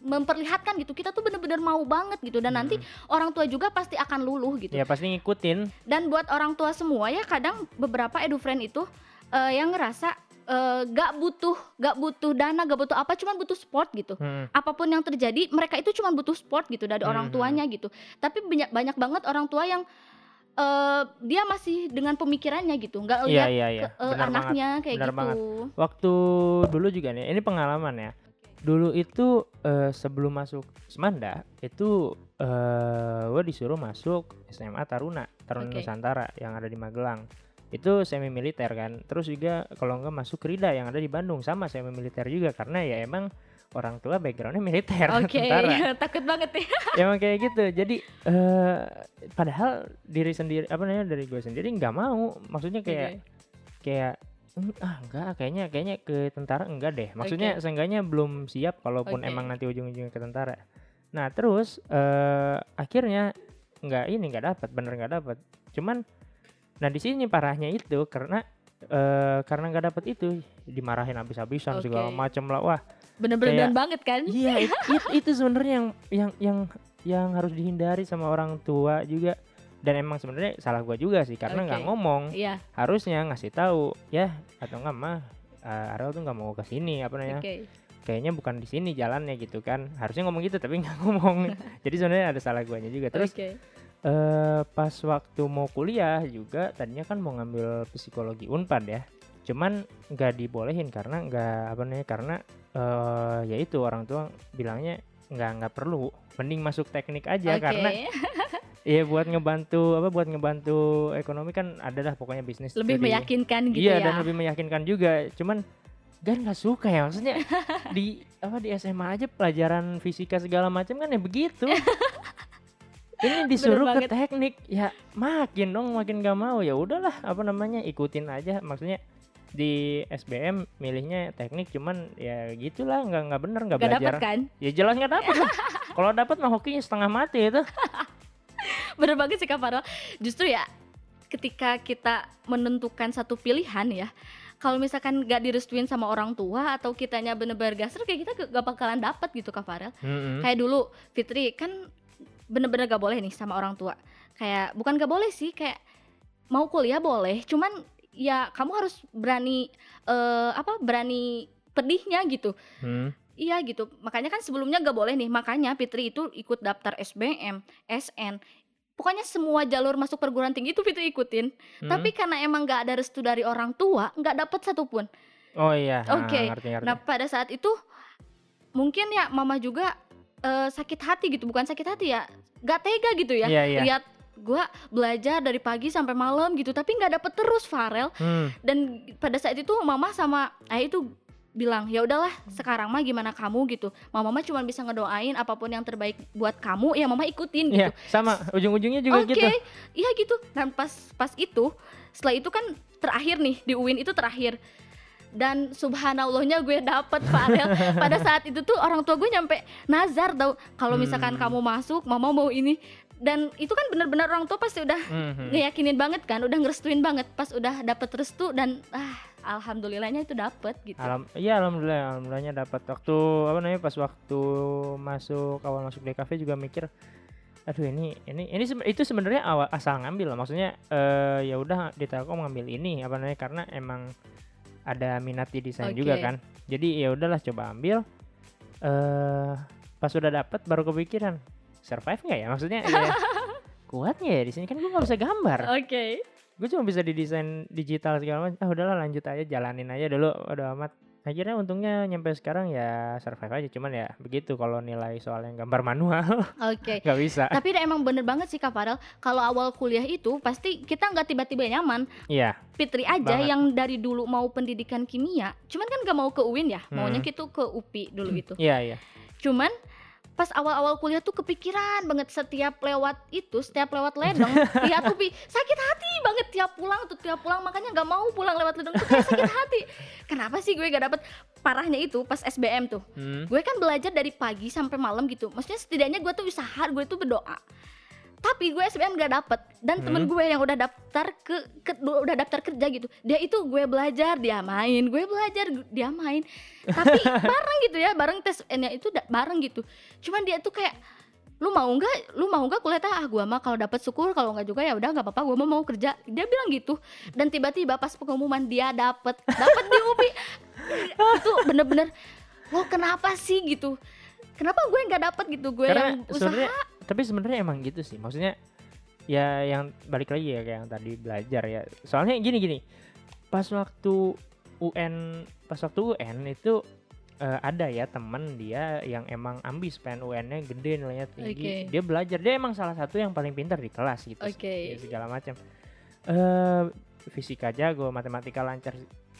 memperlihatkan 0.00 0.76
gitu, 0.76 0.92
kita 0.92 1.10
tuh 1.10 1.20
bener-bener 1.20 1.56
mau 1.56 1.80
banget 1.82 2.20
gitu 2.20 2.36
dan 2.38 2.52
nanti 2.54 2.76
Hmm. 2.76 2.84
orang 3.08 3.32
tua 3.32 3.44
juga 3.44 3.68
pasti 3.68 3.96
akan 3.96 4.20
luluh 4.20 4.52
gitu. 4.58 4.72
ya 4.72 4.84
pasti 4.84 5.08
ngikutin 5.08 5.64
Dan 5.82 6.08
buat 6.08 6.28
orang 6.28 6.52
tua 6.52 6.72
semua 6.72 7.08
ya 7.08 7.24
kadang 7.24 7.64
beberapa 7.76 8.20
edufriend 8.20 8.60
itu 8.62 8.84
eh, 9.32 9.58
yang 9.58 9.74
ngerasa 9.74 10.14
eh, 10.44 10.82
gak 10.86 11.16
butuh 11.16 11.56
gak 11.74 11.96
butuh 11.96 12.32
dana, 12.32 12.62
gak 12.62 12.78
butuh 12.78 12.94
apa, 12.94 13.12
cuman 13.14 13.34
butuh 13.34 13.54
sport 13.54 13.88
gitu. 13.92 14.14
Hmm. 14.14 14.46
Apa 14.50 14.72
pun 14.72 14.86
yang 14.86 15.00
terjadi, 15.00 15.48
mereka 15.48 15.74
itu 15.74 15.90
cuma 15.92 16.10
butuh 16.10 16.32
sport 16.32 16.68
gitu 16.68 16.84
dari 16.84 17.02
orang 17.02 17.28
Mhm. 17.28 17.32
tuanya 17.32 17.64
gitu. 17.64 17.88
Tapi 18.18 18.42
banyak 18.42 18.68
banyak 18.68 18.94
banget 18.94 19.22
orang 19.24 19.46
tua 19.46 19.64
yang 19.64 19.82
eh, 20.54 21.02
dia 21.20 21.42
masih 21.44 21.88
dengan 21.88 22.14
pemikirannya 22.14 22.78
gitu, 22.78 23.02
nggak 23.02 23.26
iya 23.26 23.26
lihat 23.26 23.48
iya 23.50 23.66
iya 23.68 23.82
ke- 23.82 23.94
eh, 23.96 24.06
benar 24.06 24.14
banget 24.20 24.30
anaknya 24.30 24.68
kayak 24.78 24.94
benar 24.94 25.10
gitu. 25.10 25.18
banget. 25.18 25.36
waktu 25.74 26.12
dulu 26.70 26.86
juga 26.88 27.08
nih 27.10 27.24
ini 27.26 27.40
pengalaman 27.40 27.94
ya 27.98 28.10
dulu 28.62 28.94
itu 28.94 29.26
eh, 29.60 29.90
sebelum 29.90 30.30
masuk 30.32 30.62
Semanda 30.86 31.42
itu 31.58 32.14
eh 32.36 33.22
gue 33.28 33.42
disuruh 33.44 33.74
masuk 33.74 34.46
SMA 34.48 34.78
Taruna 34.84 35.26
Taruna 35.42 35.66
Oke. 35.66 35.82
Nusantara 35.82 36.30
yang 36.36 36.54
ada 36.54 36.64
di 36.64 36.74
Magelang 36.74 37.26
itu 37.74 38.06
semi 38.06 38.30
militer 38.30 38.70
kan. 38.70 39.02
Terus 39.02 39.26
juga 39.26 39.66
kalau 39.74 39.98
enggak 39.98 40.14
masuk 40.14 40.46
Rida 40.46 40.70
yang 40.70 40.86
ada 40.86 41.02
di 41.02 41.10
Bandung 41.10 41.42
sama 41.42 41.66
semi 41.66 41.90
militer 41.90 42.22
juga 42.30 42.54
karena 42.54 42.86
ya 42.86 43.02
emang 43.02 43.26
orang 43.74 43.98
tua 43.98 44.22
backgroundnya 44.22 44.62
militer. 44.62 45.10
Oke, 45.18 45.42
tentara 45.42 45.98
takut 45.98 46.22
banget 46.22 46.50
ya. 46.54 46.66
Emang 47.02 47.18
kayak 47.18 47.36
gitu. 47.42 47.64
Jadi 47.74 47.96
eh 48.30 48.78
padahal 49.34 49.90
diri 50.06 50.30
sendiri 50.30 50.70
apa 50.70 50.82
namanya 50.86 51.10
dari 51.10 51.26
gue 51.26 51.40
sendiri 51.42 51.66
nggak 51.74 51.94
mau. 51.94 52.38
Maksudnya 52.46 52.86
kayak 52.86 53.18
kayak 53.82 54.22
"Hmm, 54.54 54.70
ah 54.78 55.02
enggak 55.02 55.28
kayaknya 55.42 55.64
kayaknya 55.66 55.96
ke 55.98 56.30
tentara 56.30 56.70
enggak 56.70 56.94
deh. 56.94 57.10
Maksudnya 57.18 57.58
seenggaknya 57.58 58.06
belum 58.06 58.46
siap 58.46 58.78
kalaupun 58.86 59.26
Oke. 59.26 59.26
emang 59.26 59.50
nanti 59.50 59.66
ujung-ujungnya 59.66 60.14
ke 60.14 60.22
tentara. 60.22 60.54
Nah 61.10 61.26
terus 61.34 61.82
eh 61.90 62.56
akhirnya 62.78 63.34
nggak 63.84 64.04
ini 64.08 64.24
nggak 64.32 64.44
dapat 64.54 64.68
bener 64.72 64.96
nggak 64.96 65.12
dapat 65.20 65.36
cuman 65.76 66.00
nah 66.76 66.88
di 66.88 66.98
sini 66.98 67.24
parahnya 67.24 67.68
itu 67.68 68.04
karena 68.04 68.42
eh 68.82 69.40
karena 69.42 69.64
nggak 69.68 69.84
dapat 69.88 70.04
itu 70.08 70.26
dimarahin 70.64 71.16
habis-habisan 71.16 71.80
segala 71.80 72.08
Oke. 72.08 72.16
macam 72.16 72.44
lah 72.48 72.60
wah 72.60 72.80
Bener-bener 73.14 73.70
Kayak- 73.70 73.76
banget 73.76 74.00
kan? 74.02 74.20
iya 74.26 74.58
it- 74.58 74.74
it- 74.92 75.10
itu 75.14 75.30
sebenarnya 75.32 75.72
yang 75.72 75.86
yang 76.10 76.30
yang 76.38 76.58
yang 77.04 77.28
harus 77.32 77.52
dihindari 77.52 78.02
sama 78.02 78.26
orang 78.26 78.58
tua 78.58 79.04
juga 79.04 79.38
dan 79.80 79.94
emang 79.96 80.18
sebenarnya 80.18 80.58
salah 80.58 80.80
gua 80.80 80.96
juga 80.96 81.22
sih 81.22 81.36
karena 81.36 81.62
nggak 81.62 81.80
Oke. 81.80 81.86
ngomong 81.86 82.22
Iya, 82.32 82.58
harusnya 82.72 83.22
ngasih 83.22 83.50
tahu 83.50 83.92
ya 84.10 84.32
atau 84.58 84.80
enggak 84.80 84.96
mah 84.96 85.18
eh, 85.60 85.94
Ariel 85.94 86.10
tuh 86.10 86.20
nggak 86.20 86.34
mau 86.34 86.52
ke 86.52 86.64
sini 86.64 87.00
apa 87.00 87.14
namanya 87.14 87.38
oke. 87.38 87.54
kayaknya 88.02 88.32
bukan 88.32 88.58
di 88.58 88.66
sini 88.66 88.92
jalannya 88.92 89.32
gitu 89.38 89.60
kan 89.60 89.88
harusnya 89.96 90.24
ngomong 90.24 90.42
gitu 90.42 90.56
tapi 90.58 90.80
nggak 90.80 90.96
ngomong 91.04 91.54
jadi 91.86 91.94
sebenarnya 91.94 92.26
ada 92.32 92.40
salah 92.42 92.60
guanya 92.62 92.88
juga 92.88 93.08
terus 93.08 93.30
Oke. 93.30 93.56
Eh 94.04 94.60
pas 94.76 94.92
waktu 94.92 95.42
mau 95.48 95.64
kuliah 95.72 96.20
juga 96.28 96.76
tadinya 96.76 97.08
kan 97.08 97.16
mau 97.16 97.32
ngambil 97.40 97.88
psikologi 97.88 98.44
unpad 98.44 98.84
ya 98.84 99.02
cuman 99.44 99.84
nggak 100.12 100.32
dibolehin 100.40 100.92
karena 100.92 101.24
nggak 101.24 101.58
apa 101.72 101.82
namanya 101.84 102.06
karena 102.08 102.34
eh 102.76 103.40
ya 103.48 103.56
itu 103.56 103.80
orang 103.80 104.04
tua 104.04 104.28
bilangnya 104.52 105.00
nggak 105.32 105.50
nggak 105.60 105.72
perlu 105.72 106.12
mending 106.36 106.60
masuk 106.60 106.88
teknik 106.92 107.24
aja 107.24 107.56
Oke. 107.56 107.64
karena 107.64 107.90
ya 108.84 109.00
buat 109.08 109.24
ngebantu 109.24 109.96
apa 109.96 110.08
buat 110.12 110.28
ngebantu 110.28 110.78
ekonomi 111.16 111.56
kan 111.56 111.80
ada 111.80 112.12
dah 112.12 112.14
pokoknya 112.16 112.44
bisnis 112.44 112.76
lebih 112.76 113.00
dari- 113.00 113.08
meyakinkan 113.08 113.72
gitu 113.72 113.80
iya 113.80 114.04
ya. 114.04 114.12
dan 114.12 114.14
lebih 114.20 114.36
meyakinkan 114.36 114.82
juga 114.84 115.32
cuman 115.32 115.64
Gan 116.24 116.40
nggak 116.40 116.56
suka 116.56 116.88
ya 116.88 117.04
maksudnya 117.04 117.36
di 117.96 118.24
apa 118.40 118.56
di 118.56 118.72
SMA 118.80 119.06
aja 119.12 119.26
pelajaran 119.28 120.00
fisika 120.00 120.40
segala 120.40 120.72
macam 120.72 120.96
kan 120.96 121.08
ya 121.12 121.20
begitu 121.20 121.68
ini 123.24 123.38
disuruh 123.52 123.86
ke 123.88 124.04
banget. 124.04 124.10
teknik 124.12 124.54
ya 124.68 124.92
makin 125.16 125.72
dong 125.72 125.96
makin 125.96 126.20
gak 126.20 126.36
mau 126.36 126.60
ya 126.60 126.76
udahlah 126.76 127.16
apa 127.20 127.40
namanya 127.40 127.80
ikutin 127.80 128.28
aja 128.28 128.60
maksudnya 128.60 129.00
di 129.54 130.02
SBM 130.10 130.66
milihnya 130.76 131.30
teknik 131.32 131.70
cuman 131.70 132.10
ya 132.18 132.50
gitulah 132.58 133.06
nggak 133.06 133.22
nggak 133.30 133.40
bener 133.40 133.60
nggak 133.70 133.78
Gak 133.78 133.86
belajar 133.86 134.14
dapet 134.18 134.22
kan? 134.22 134.38
ya 134.58 134.70
jelas 134.74 134.98
nggak 134.98 135.14
dapet 135.14 135.34
lah 135.38 135.50
kalau 135.96 136.10
dapet 136.10 136.36
mah 136.42 136.50
hokinya 136.50 136.82
setengah 136.82 137.06
mati 137.06 137.40
itu 137.48 137.62
Bener 138.94 139.18
banget 139.18 139.42
sih 139.42 139.48
Kak. 139.48 139.60
Justru 140.22 140.48
ya 140.48 140.64
ketika 141.28 141.82
kita 141.82 142.30
menentukan 142.46 143.10
satu 143.10 143.34
pilihan 143.34 143.90
ya 143.90 144.08
kalau 144.62 144.78
misalkan 144.78 145.26
gak 145.26 145.44
direstuin 145.44 145.84
sama 145.84 146.08
orang 146.08 146.32
tua 146.32 146.78
atau 146.78 146.94
kitanya 146.96 147.34
bener-bener 147.36 147.74
gasr 147.74 148.00
kayak 148.06 148.24
kita 148.24 148.32
gak- 148.48 148.64
bakalan 148.64 149.02
dapet 149.02 149.28
gitu 149.34 149.50
Kak 149.52 149.66
Farel. 149.66 149.92
Mm-mm. 150.00 150.40
Kayak 150.40 150.56
dulu 150.62 150.88
Fitri 151.12 151.52
kan 151.52 151.90
bener-bener 152.54 152.86
gak 152.86 153.02
boleh 153.02 153.18
nih 153.18 153.34
sama 153.34 153.58
orang 153.58 153.74
tua. 153.74 153.98
Kayak 154.38 154.78
bukan 154.78 154.94
gak 154.94 155.10
boleh 155.10 155.34
sih 155.34 155.50
kayak 155.50 155.82
mau 156.46 156.70
kuliah 156.70 157.02
boleh, 157.02 157.42
cuman 157.42 157.82
ya 158.14 158.46
kamu 158.54 158.72
harus 158.78 159.02
berani 159.10 159.66
eh, 160.06 160.50
apa 160.54 160.78
berani 160.78 161.50
pedihnya 161.74 162.22
gitu. 162.30 162.54
Hmm. 162.78 163.10
Iya 163.34 163.58
gitu. 163.66 163.90
Makanya 163.98 164.30
kan 164.30 164.38
sebelumnya 164.46 164.78
gak 164.78 164.94
boleh 164.94 165.18
nih. 165.18 165.26
Makanya 165.26 165.74
Fitri 165.74 166.14
itu 166.14 166.30
ikut 166.30 166.62
daftar 166.62 166.94
SBM, 167.02 167.66
SN. 167.90 168.38
Pokoknya 168.94 169.26
semua 169.26 169.66
jalur 169.66 169.98
masuk 169.98 170.22
perguruan 170.22 170.54
tinggi 170.54 170.70
itu 170.70 170.86
Fitri 170.86 171.10
ikutin. 171.10 171.50
Hmm. 171.82 171.90
Tapi 171.90 172.14
karena 172.14 172.38
emang 172.46 172.62
gak 172.62 172.86
ada 172.86 172.94
restu 172.94 173.18
dari 173.26 173.42
orang 173.42 173.74
tua, 173.74 174.14
nggak 174.14 174.38
dapet 174.38 174.60
satupun. 174.62 175.10
oh 175.54 175.70
iya 175.70 176.02
Oke. 176.10 176.50
ngerti 176.50 176.66
ngerti 176.66 176.86
Nah 176.86 176.98
pada 176.98 177.26
saat 177.30 177.46
itu 177.50 177.70
mungkin 178.74 179.06
ya 179.14 179.30
mama 179.30 179.54
juga 179.62 179.94
eh, 180.44 180.68
sakit 180.68 181.00
hati 181.00 181.26
gitu, 181.32 181.48
bukan 181.48 181.64
sakit 181.64 181.86
hati 181.88 182.12
ya, 182.12 182.28
gak 182.60 182.84
tega 182.84 183.10
gitu 183.16 183.32
ya. 183.32 183.48
Iya, 183.48 183.62
iya. 183.64 183.80
Lihat 183.82 184.02
gua 184.34 184.66
belajar 184.92 185.40
dari 185.40 185.62
pagi 185.62 185.88
sampai 185.88 186.12
malam 186.12 186.52
gitu, 186.58 186.74
tapi 186.74 186.92
nggak 186.98 187.16
dapet 187.16 187.32
terus 187.32 187.64
Farel. 187.64 188.12
Hmm. 188.18 188.52
Dan 188.60 189.08
pada 189.16 189.38
saat 189.40 189.56
itu 189.56 189.72
mama 189.86 190.12
sama 190.12 190.52
ayah 190.68 190.90
itu 190.90 191.08
bilang 191.54 191.86
ya 191.86 192.02
udahlah 192.02 192.34
sekarang 192.50 192.90
mah 192.90 192.98
gimana 193.00 193.30
kamu 193.30 193.78
gitu. 193.78 193.94
Mama 194.10 194.34
mah 194.34 194.42
cuma 194.42 194.58
bisa 194.66 194.82
ngedoain 194.82 195.38
apa 195.38 195.54
pun 195.54 195.70
yang 195.70 195.86
terbaik 195.86 196.18
buat 196.34 196.58
kamu 196.58 196.98
ya 196.98 197.06
mama 197.06 197.22
ikutin 197.30 197.70
gitu. 197.70 197.78
Iya, 197.78 197.94
sama 198.10 198.42
ujung-ujungnya 198.50 199.00
juga 199.00 199.22
Oke, 199.22 199.38
gitu. 199.38 199.46
iya 199.94 200.10
gitu. 200.18 200.34
Dan 200.50 200.74
pas 200.74 200.90
pas 201.14 201.30
itu, 201.38 201.70
setelah 202.10 202.34
itu 202.34 202.50
kan 202.50 202.74
terakhir 202.98 203.38
nih 203.38 203.62
di 203.62 203.72
UIN 203.78 204.02
itu 204.02 204.10
terakhir. 204.10 204.58
Dan 205.34 205.74
subhanallahnya 205.74 206.62
gue 206.62 206.78
dapet 206.78 207.20
Farel. 207.26 207.66
Pada 207.98 208.16
saat 208.16 208.46
itu 208.46 208.62
tuh 208.62 208.78
orang 208.78 209.02
tua 209.02 209.14
gue 209.14 209.26
nyampe 209.26 209.58
nazar 209.84 210.30
tau 210.32 210.54
kalau 210.74 210.94
misalkan 210.94 211.34
Hmm. 211.34 211.42
kamu 211.42 211.58
masuk, 211.58 212.06
mama 212.06 212.30
mau 212.30 212.48
ini. 212.48 212.78
Dan 213.14 213.50
itu 213.56 213.70
kan 213.70 213.86
benar-benar 213.88 214.26
orang 214.28 214.44
tua 214.44 214.56
pasti 214.56 214.78
udah 214.78 214.98
Mhm. 215.00 215.50
ngeyakinin 215.50 215.94
banget 215.94 216.22
kan, 216.22 216.38
udah 216.40 216.54
ngerestuin 216.54 217.00
banget. 217.00 217.26
Pas 217.32 217.50
udah 217.50 217.82
dapet 217.82 218.10
restu 218.12 218.50
dan 218.50 218.78
ah 218.90 219.14
alhamdulillahnya 219.44 220.22
itu 220.22 220.32
dapet 220.32 220.72
gitu 220.82 220.96
Alam, 220.96 221.28
iya 221.34 221.58
alhamdulillah, 221.58 222.16
alhamdulillahnya 222.16 222.52
dapat 222.56 222.80
waktu 222.82 223.16
apa 223.44 223.58
namanya 223.58 223.76
pas 223.78 223.92
waktu 223.94 224.40
masuk 224.96 225.60
awal 225.60 225.84
masuk 225.84 226.00
DKV 226.00 226.30
juga 226.38 226.54
mikir, 226.54 226.88
aduh 227.62 227.84
ini 227.84 228.16
ini 228.24 228.48
ini 228.48 228.64
itu 228.84 229.02
sebenarnya 229.02 229.40
awal 229.42 229.68
asal 229.68 230.00
ngambil 230.00 230.32
loh. 230.32 230.38
maksudnya 230.38 230.72
eh 230.88 231.44
ya 231.44 231.56
udah 231.56 231.92
di 231.92 232.04
Telkom 232.04 232.40
ngambil 232.40 232.66
ini 232.66 233.00
apa 233.00 233.14
namanya 233.14 233.36
karena 233.36 233.62
emang 233.68 234.08
ada 234.84 235.18
minat 235.18 235.48
di 235.48 235.60
desain 235.64 235.96
juga 235.96 236.16
Oke. 236.16 236.24
kan, 236.24 236.34
jadi 236.68 236.88
ya 237.04 237.08
udahlah 237.16 237.40
coba 237.40 237.72
ambil. 237.72 238.04
eh 238.84 239.52
pas 239.96 240.12
udah 240.12 240.28
dapat 240.44 240.60
baru 240.68 240.84
kepikiran 240.92 241.40
survive 241.80 242.20
nggak 242.20 242.38
ya? 242.44 242.46
Maksudnya 242.52 242.80
ya, 242.84 243.08
kuatnya 243.90 244.30
ya 244.40 244.42
di 244.44 244.52
sini? 244.52 244.64
Kan 244.68 244.76
gue 244.76 244.88
nggak 244.92 245.04
bisa 245.08 245.16
gambar. 245.16 245.60
Oke. 245.80 246.20
Gue 246.54 246.68
cuma 246.70 246.84
bisa 246.84 247.00
didesain 247.00 247.64
digital 247.72 248.20
segala 248.20 248.48
macam. 248.48 248.60
Ah 248.60 248.68
udahlah 248.68 248.96
lanjut 249.00 249.24
aja 249.24 249.42
jalanin 249.48 249.88
aja 249.88 250.06
dulu 250.12 250.28
udah 250.30 250.76
amat 250.76 250.92
akhirnya 251.24 251.56
untungnya 251.56 252.04
nyampe 252.04 252.28
sekarang 252.36 252.68
ya 252.68 253.16
survive 253.18 253.48
aja 253.50 253.68
cuman 253.72 253.90
ya 253.90 254.06
begitu 254.20 254.54
kalau 254.54 254.78
nilai 254.78 255.16
soal 255.18 255.40
yang 255.42 255.56
gambar 255.56 255.80
manual. 255.82 256.44
Oke. 256.60 257.00
Nggak 257.04 257.18
bisa. 257.18 257.44
Tapi 257.48 257.72
emang 257.74 258.04
bener 258.04 258.22
banget 258.22 258.52
sih 258.52 258.60
Kak 258.60 258.70
Farel. 258.70 259.00
Kalau 259.18 259.40
awal 259.40 259.72
kuliah 259.72 260.04
itu 260.04 260.36
pasti 260.38 260.84
kita 260.84 261.08
nggak 261.10 261.24
tiba-tiba 261.26 261.64
nyaman. 261.66 262.04
Iya. 262.28 262.52
Fitri 262.76 263.02
aja 263.02 263.40
Banget. 263.40 263.48
yang 263.48 263.72
dari 263.72 263.96
dulu 263.96 264.28
mau 264.28 264.44
pendidikan 264.52 265.02
kimia. 265.02 265.56
Cuman 265.64 265.86
kan 265.86 265.98
gak 266.04 266.18
mau 266.18 266.28
ke 266.28 266.42
UIN 266.42 266.76
ya 266.76 266.82
maunya 266.92 267.18
Hmm. 267.18 267.26
gitu 267.26 267.48
ke 267.48 267.64
UPI 267.64 268.04
dulu 268.12 268.28
gitu. 268.34 268.52
Iya 268.60 268.76
iya. 268.84 268.96
Cuman 269.40 269.72
pas 270.34 270.50
awal-awal 270.50 270.98
kuliah 270.98 271.22
tuh 271.22 271.30
kepikiran 271.30 272.10
banget 272.10 272.26
setiap 272.34 272.82
lewat 272.82 273.14
itu 273.30 273.62
setiap 273.62 273.86
lewat 273.94 274.18
ledeng 274.18 274.50
lihat 274.90 275.06
UPI 275.06 275.30
sakit 275.30 275.78
hati 275.78 276.12
banget 276.26 276.46
tiap 276.50 276.70
pulang 276.74 277.00
tuh 277.06 277.14
tiap 277.22 277.38
pulang 277.38 277.62
makanya 277.62 277.94
nggak 277.94 278.08
mau 278.08 278.26
pulang 278.34 278.58
lewat 278.58 278.74
ledeng 278.82 278.94
tuh 278.98 279.06
kayak 279.06 279.26
sakit 279.30 279.46
hati. 279.46 279.80
Kenapa 280.24 280.58
sih 280.64 280.72
gue 280.72 280.88
gak 280.88 281.04
dapet? 281.06 281.20
Parahnya 281.60 282.00
itu 282.00 282.24
pas 282.26 282.40
SBM 282.42 282.90
tuh. 282.90 283.02
Hmm. 283.14 283.46
gue 283.46 283.60
kan 283.62 283.76
belajar 283.78 284.10
dari 284.10 284.34
pagi 284.34 284.68
sampai 284.68 284.98
malam 284.98 285.24
gitu. 285.30 285.52
Maksudnya 285.54 285.78
setidaknya 285.78 286.18
gue 286.18 286.32
tuh 286.34 286.44
usaha 286.48 286.82
gue 286.90 287.04
tuh 287.06 287.16
berdoa 287.20 287.56
tapi 288.44 288.70
gue 288.70 288.84
SBM 288.84 289.16
gak 289.16 289.32
dapet. 289.32 289.60
Dan 289.80 290.00
temen 290.00 290.24
Hmm. 290.24 290.30
gue 290.30 290.44
yang 290.44 290.60
udah 290.60 290.76
daftar 290.78 291.32
ke, 291.40 291.56
ke- 291.80 292.00
udah 292.00 292.34
daftar 292.34 292.60
kerja 292.60 292.86
gitu 292.90 293.06
dia 293.20 293.36
itu 293.36 293.56
gue 293.58 293.82
belajar 293.84 294.36
dia 294.36 294.60
main 294.60 295.02
gue 295.02 295.22
belajar 295.24 295.66
dia 295.88 296.08
main. 296.08 296.44
Tapi 296.84 297.16
bareng 297.50 297.78
gitu 297.82 297.96
ya 297.96 298.12
bareng 298.12 298.38
tes 298.40 298.60
nya 298.68 298.88
itu 298.88 299.08
da- 299.08 299.24
bareng 299.26 299.60
gitu. 299.60 299.80
Cuman 300.20 300.44
dia 300.44 300.60
tuh 300.60 300.70
kayak 300.70 300.92
lu 301.56 301.70
mau 301.70 301.86
nggak 301.86 302.34
lu 302.34 302.46
mau 302.46 302.60
nggak 302.62 302.80
kuliah? 302.80 303.00
Ah 303.00 303.24
gue 303.24 303.40
mah 303.42 303.56
kalau 303.58 303.78
dapat 303.78 303.96
syukur 303.98 304.32
kalau 304.32 304.52
nggak 304.52 304.66
juga 304.66 304.82
ya 304.82 304.92
udah 304.92 305.08
nggak 305.10 305.24
apa-apa 305.24 305.40
gue 305.42 305.56
mah 305.56 305.68
mau 305.70 305.82
kerja. 305.82 306.12
Dia 306.24 306.44
bilang 306.44 306.68
gitu. 306.68 307.00
Dan 307.30 307.48
tiba-tiba 307.48 307.96
pas 307.96 308.12
pengumuman 308.12 308.60
dia 308.60 308.90
dapet 308.90 309.38
dapet 309.40 309.84
di 309.86 309.98
UPI 310.02 310.30
itu 311.38 311.52
bener-bener 311.64 312.08
lo 312.68 312.84
kenapa 312.84 313.32
sih? 313.34 313.62
gitu 313.62 313.94
kenapa 314.54 314.80
gue 314.86 315.00
nggak 315.10 315.22
dapet 315.22 315.44
gitu? 315.58 315.68
Gue 315.74 315.86
karena 315.90 316.16
yang 316.16 316.22
usaha. 316.26 316.66
tapi 317.04 317.20
sebenarnya 317.22 317.58
emang 317.60 317.78
gitu 317.82 318.00
sih. 318.00 318.16
Maksudnya 318.16 318.56
ya 319.24 319.64
yang 319.64 319.88
balik 320.06 320.30
lagi 320.30 320.52
ya 320.52 320.60
kayak 320.62 320.78
yang 320.84 320.88
tadi 320.88 321.12
belajar 321.16 321.62
ya. 321.66 321.80
Soalnya 322.04 322.38
gini 322.38 322.58
gini. 322.58 322.78
Pas 323.48 323.66
waktu 323.70 324.34
UN 324.82 325.44
pas 325.64 325.80
waktu 325.80 326.00
UN 326.14 326.44
itu 326.46 326.82
eh, 327.40 327.58
ada 327.60 327.86
ya 327.88 328.04
temen 328.06 328.58
dia 328.58 329.00
yang 329.02 329.24
emang 329.26 329.58
ambis 329.62 329.98
pengen 329.98 330.26
UN-nya 330.26 330.62
gede 330.64 330.92
nilainya 331.00 331.26
tinggi. 331.30 331.54
Oke. 331.54 331.74
dia 331.90 332.02
belajar. 332.02 332.38
Dia 332.38 332.54
emang 332.54 332.74
salah 332.74 332.94
satu 332.94 333.18
yang 333.18 333.32
paling 333.32 333.54
pintar 333.54 333.78
di 333.78 333.88
kelas 333.88 334.26
gitu 334.28 334.42
Oke. 334.42 334.92
ya, 334.92 334.96
segala 334.98 335.26
macam. 335.26 335.54
Eh 336.24 336.82
fisika 337.32 337.72
jago 337.72 338.12
matematika 338.12 338.60
lancar 338.60 338.92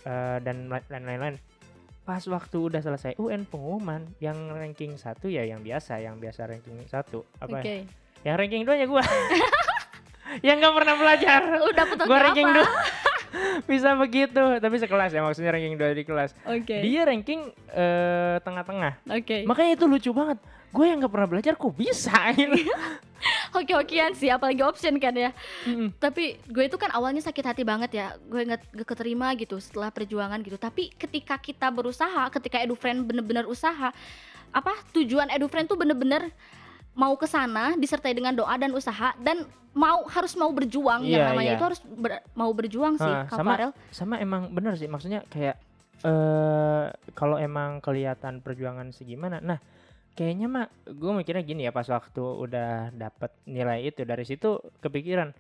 eh, 0.05 0.39
dan 0.41 0.73
la- 0.73 0.89
lain-lain 0.89 1.37
pas 2.05 2.21
waktu 2.29 2.57
udah 2.61 2.85
selesai 2.85 3.17
UN 3.17 3.49
pengumuman 3.49 4.05
yang 4.21 4.37
ranking 4.53 5.01
satu 5.01 5.33
ya 5.33 5.49
yang 5.49 5.65
biasa 5.65 6.05
yang 6.05 6.21
biasa 6.21 6.45
ranking 6.45 6.77
satu. 6.85 7.25
Apa 7.41 7.65
oke. 7.65 7.65
Ya? 7.65 7.85
yang 8.25 8.37
ranking 8.41 8.63
dua 8.65 8.77
ya 8.77 8.87
gua. 8.89 9.05
Yang 10.43 10.67
nggak 10.67 10.75
pernah 10.75 10.95
belajar. 10.99 11.41
Dapet 11.79 11.97
gua 12.11 12.19
apa 12.19 12.25
ranking 12.27 12.49
dua. 12.51 12.67
Bisa 13.71 13.95
begitu 13.95 14.43
tapi 14.59 14.77
sekelas 14.83 15.15
ya 15.15 15.23
maksudnya 15.23 15.55
ranking 15.55 15.79
dua 15.79 15.95
di 15.95 16.03
kelas. 16.03 16.35
Oke. 16.43 16.83
Dia 16.83 17.07
ranking 17.07 17.55
eh, 17.71 18.37
tengah-tengah. 18.43 19.05
Oke. 19.15 19.47
Makanya 19.47 19.79
itu 19.79 19.87
lucu 19.87 20.11
banget. 20.11 20.43
Gue 20.75 20.91
yang 20.91 20.99
nggak 20.99 21.13
pernah 21.15 21.29
belajar 21.31 21.55
kok 21.55 21.71
bisa 21.71 22.35
gitu 22.35 22.67
hoki-hokian 23.55 24.13
sih 24.13 24.29
apalagi 24.29 24.61
option 24.61 24.99
kan 24.99 25.15
ya 25.15 25.31
Mm-mm. 25.65 25.95
tapi 25.97 26.37
gue 26.45 26.65
itu 26.65 26.75
kan 26.75 26.91
awalnya 26.91 27.21
sakit 27.21 27.45
hati 27.45 27.63
banget 27.63 27.91
ya 27.93 28.07
gue 28.21 28.41
nggak 28.43 28.61
keterima 28.85 29.31
gitu 29.35 29.57
setelah 29.57 29.89
perjuangan 29.89 30.41
gitu 30.41 30.57
tapi 30.57 30.91
ketika 30.93 31.39
kita 31.39 31.71
berusaha 31.71 32.27
ketika 32.31 32.59
edufriend 32.59 33.03
bener-bener 33.03 33.47
usaha 33.47 33.95
apa 34.51 34.73
tujuan 34.93 35.31
edufriend 35.31 35.67
tuh 35.67 35.75
bener-bener 35.75 36.35
mau 36.93 37.15
ke 37.15 37.25
sana 37.25 37.75
disertai 37.75 38.13
dengan 38.13 38.31
doa 38.33 38.55
dan 38.55 38.71
usaha 38.71 39.15
dan 39.19 39.43
mau 39.73 40.07
harus 40.07 40.35
mau 40.35 40.47
berjuang 40.49 41.03
yang 41.03 41.19
Iya, 41.19 41.29
namanya 41.29 41.49
iya. 41.49 41.57
itu 41.57 41.65
harus 41.65 41.81
ber- 41.85 42.23
mau 42.33 42.51
berjuang 42.51 42.95
sih 42.95 43.15
sama- 43.29 43.51
Farel. 43.51 43.71
sama 43.91 44.15
emang 44.19 44.47
bener 44.49 44.75
sih 44.75 44.87
maksudnya 44.87 45.27
kayak 45.27 45.59
eh 46.01 46.85
kalau 47.13 47.35
emang 47.37 47.81
kelihatan 47.81 48.39
perjuangan 48.39 48.91
segimana 48.91 49.39
nah 49.41 49.59
kayaknya 50.15 50.47
mah 50.47 50.67
gue 50.87 51.11
mikirnya 51.11 51.45
gini 51.45 51.67
ya 51.67 51.73
pas 51.75 51.87
waktu 51.91 52.23
udah 52.23 52.95
dapet 52.95 53.35
nilai 53.45 53.83
itu 53.91 54.07
dari 54.07 54.23
situ 54.23 54.63
kepikiran 54.79 55.35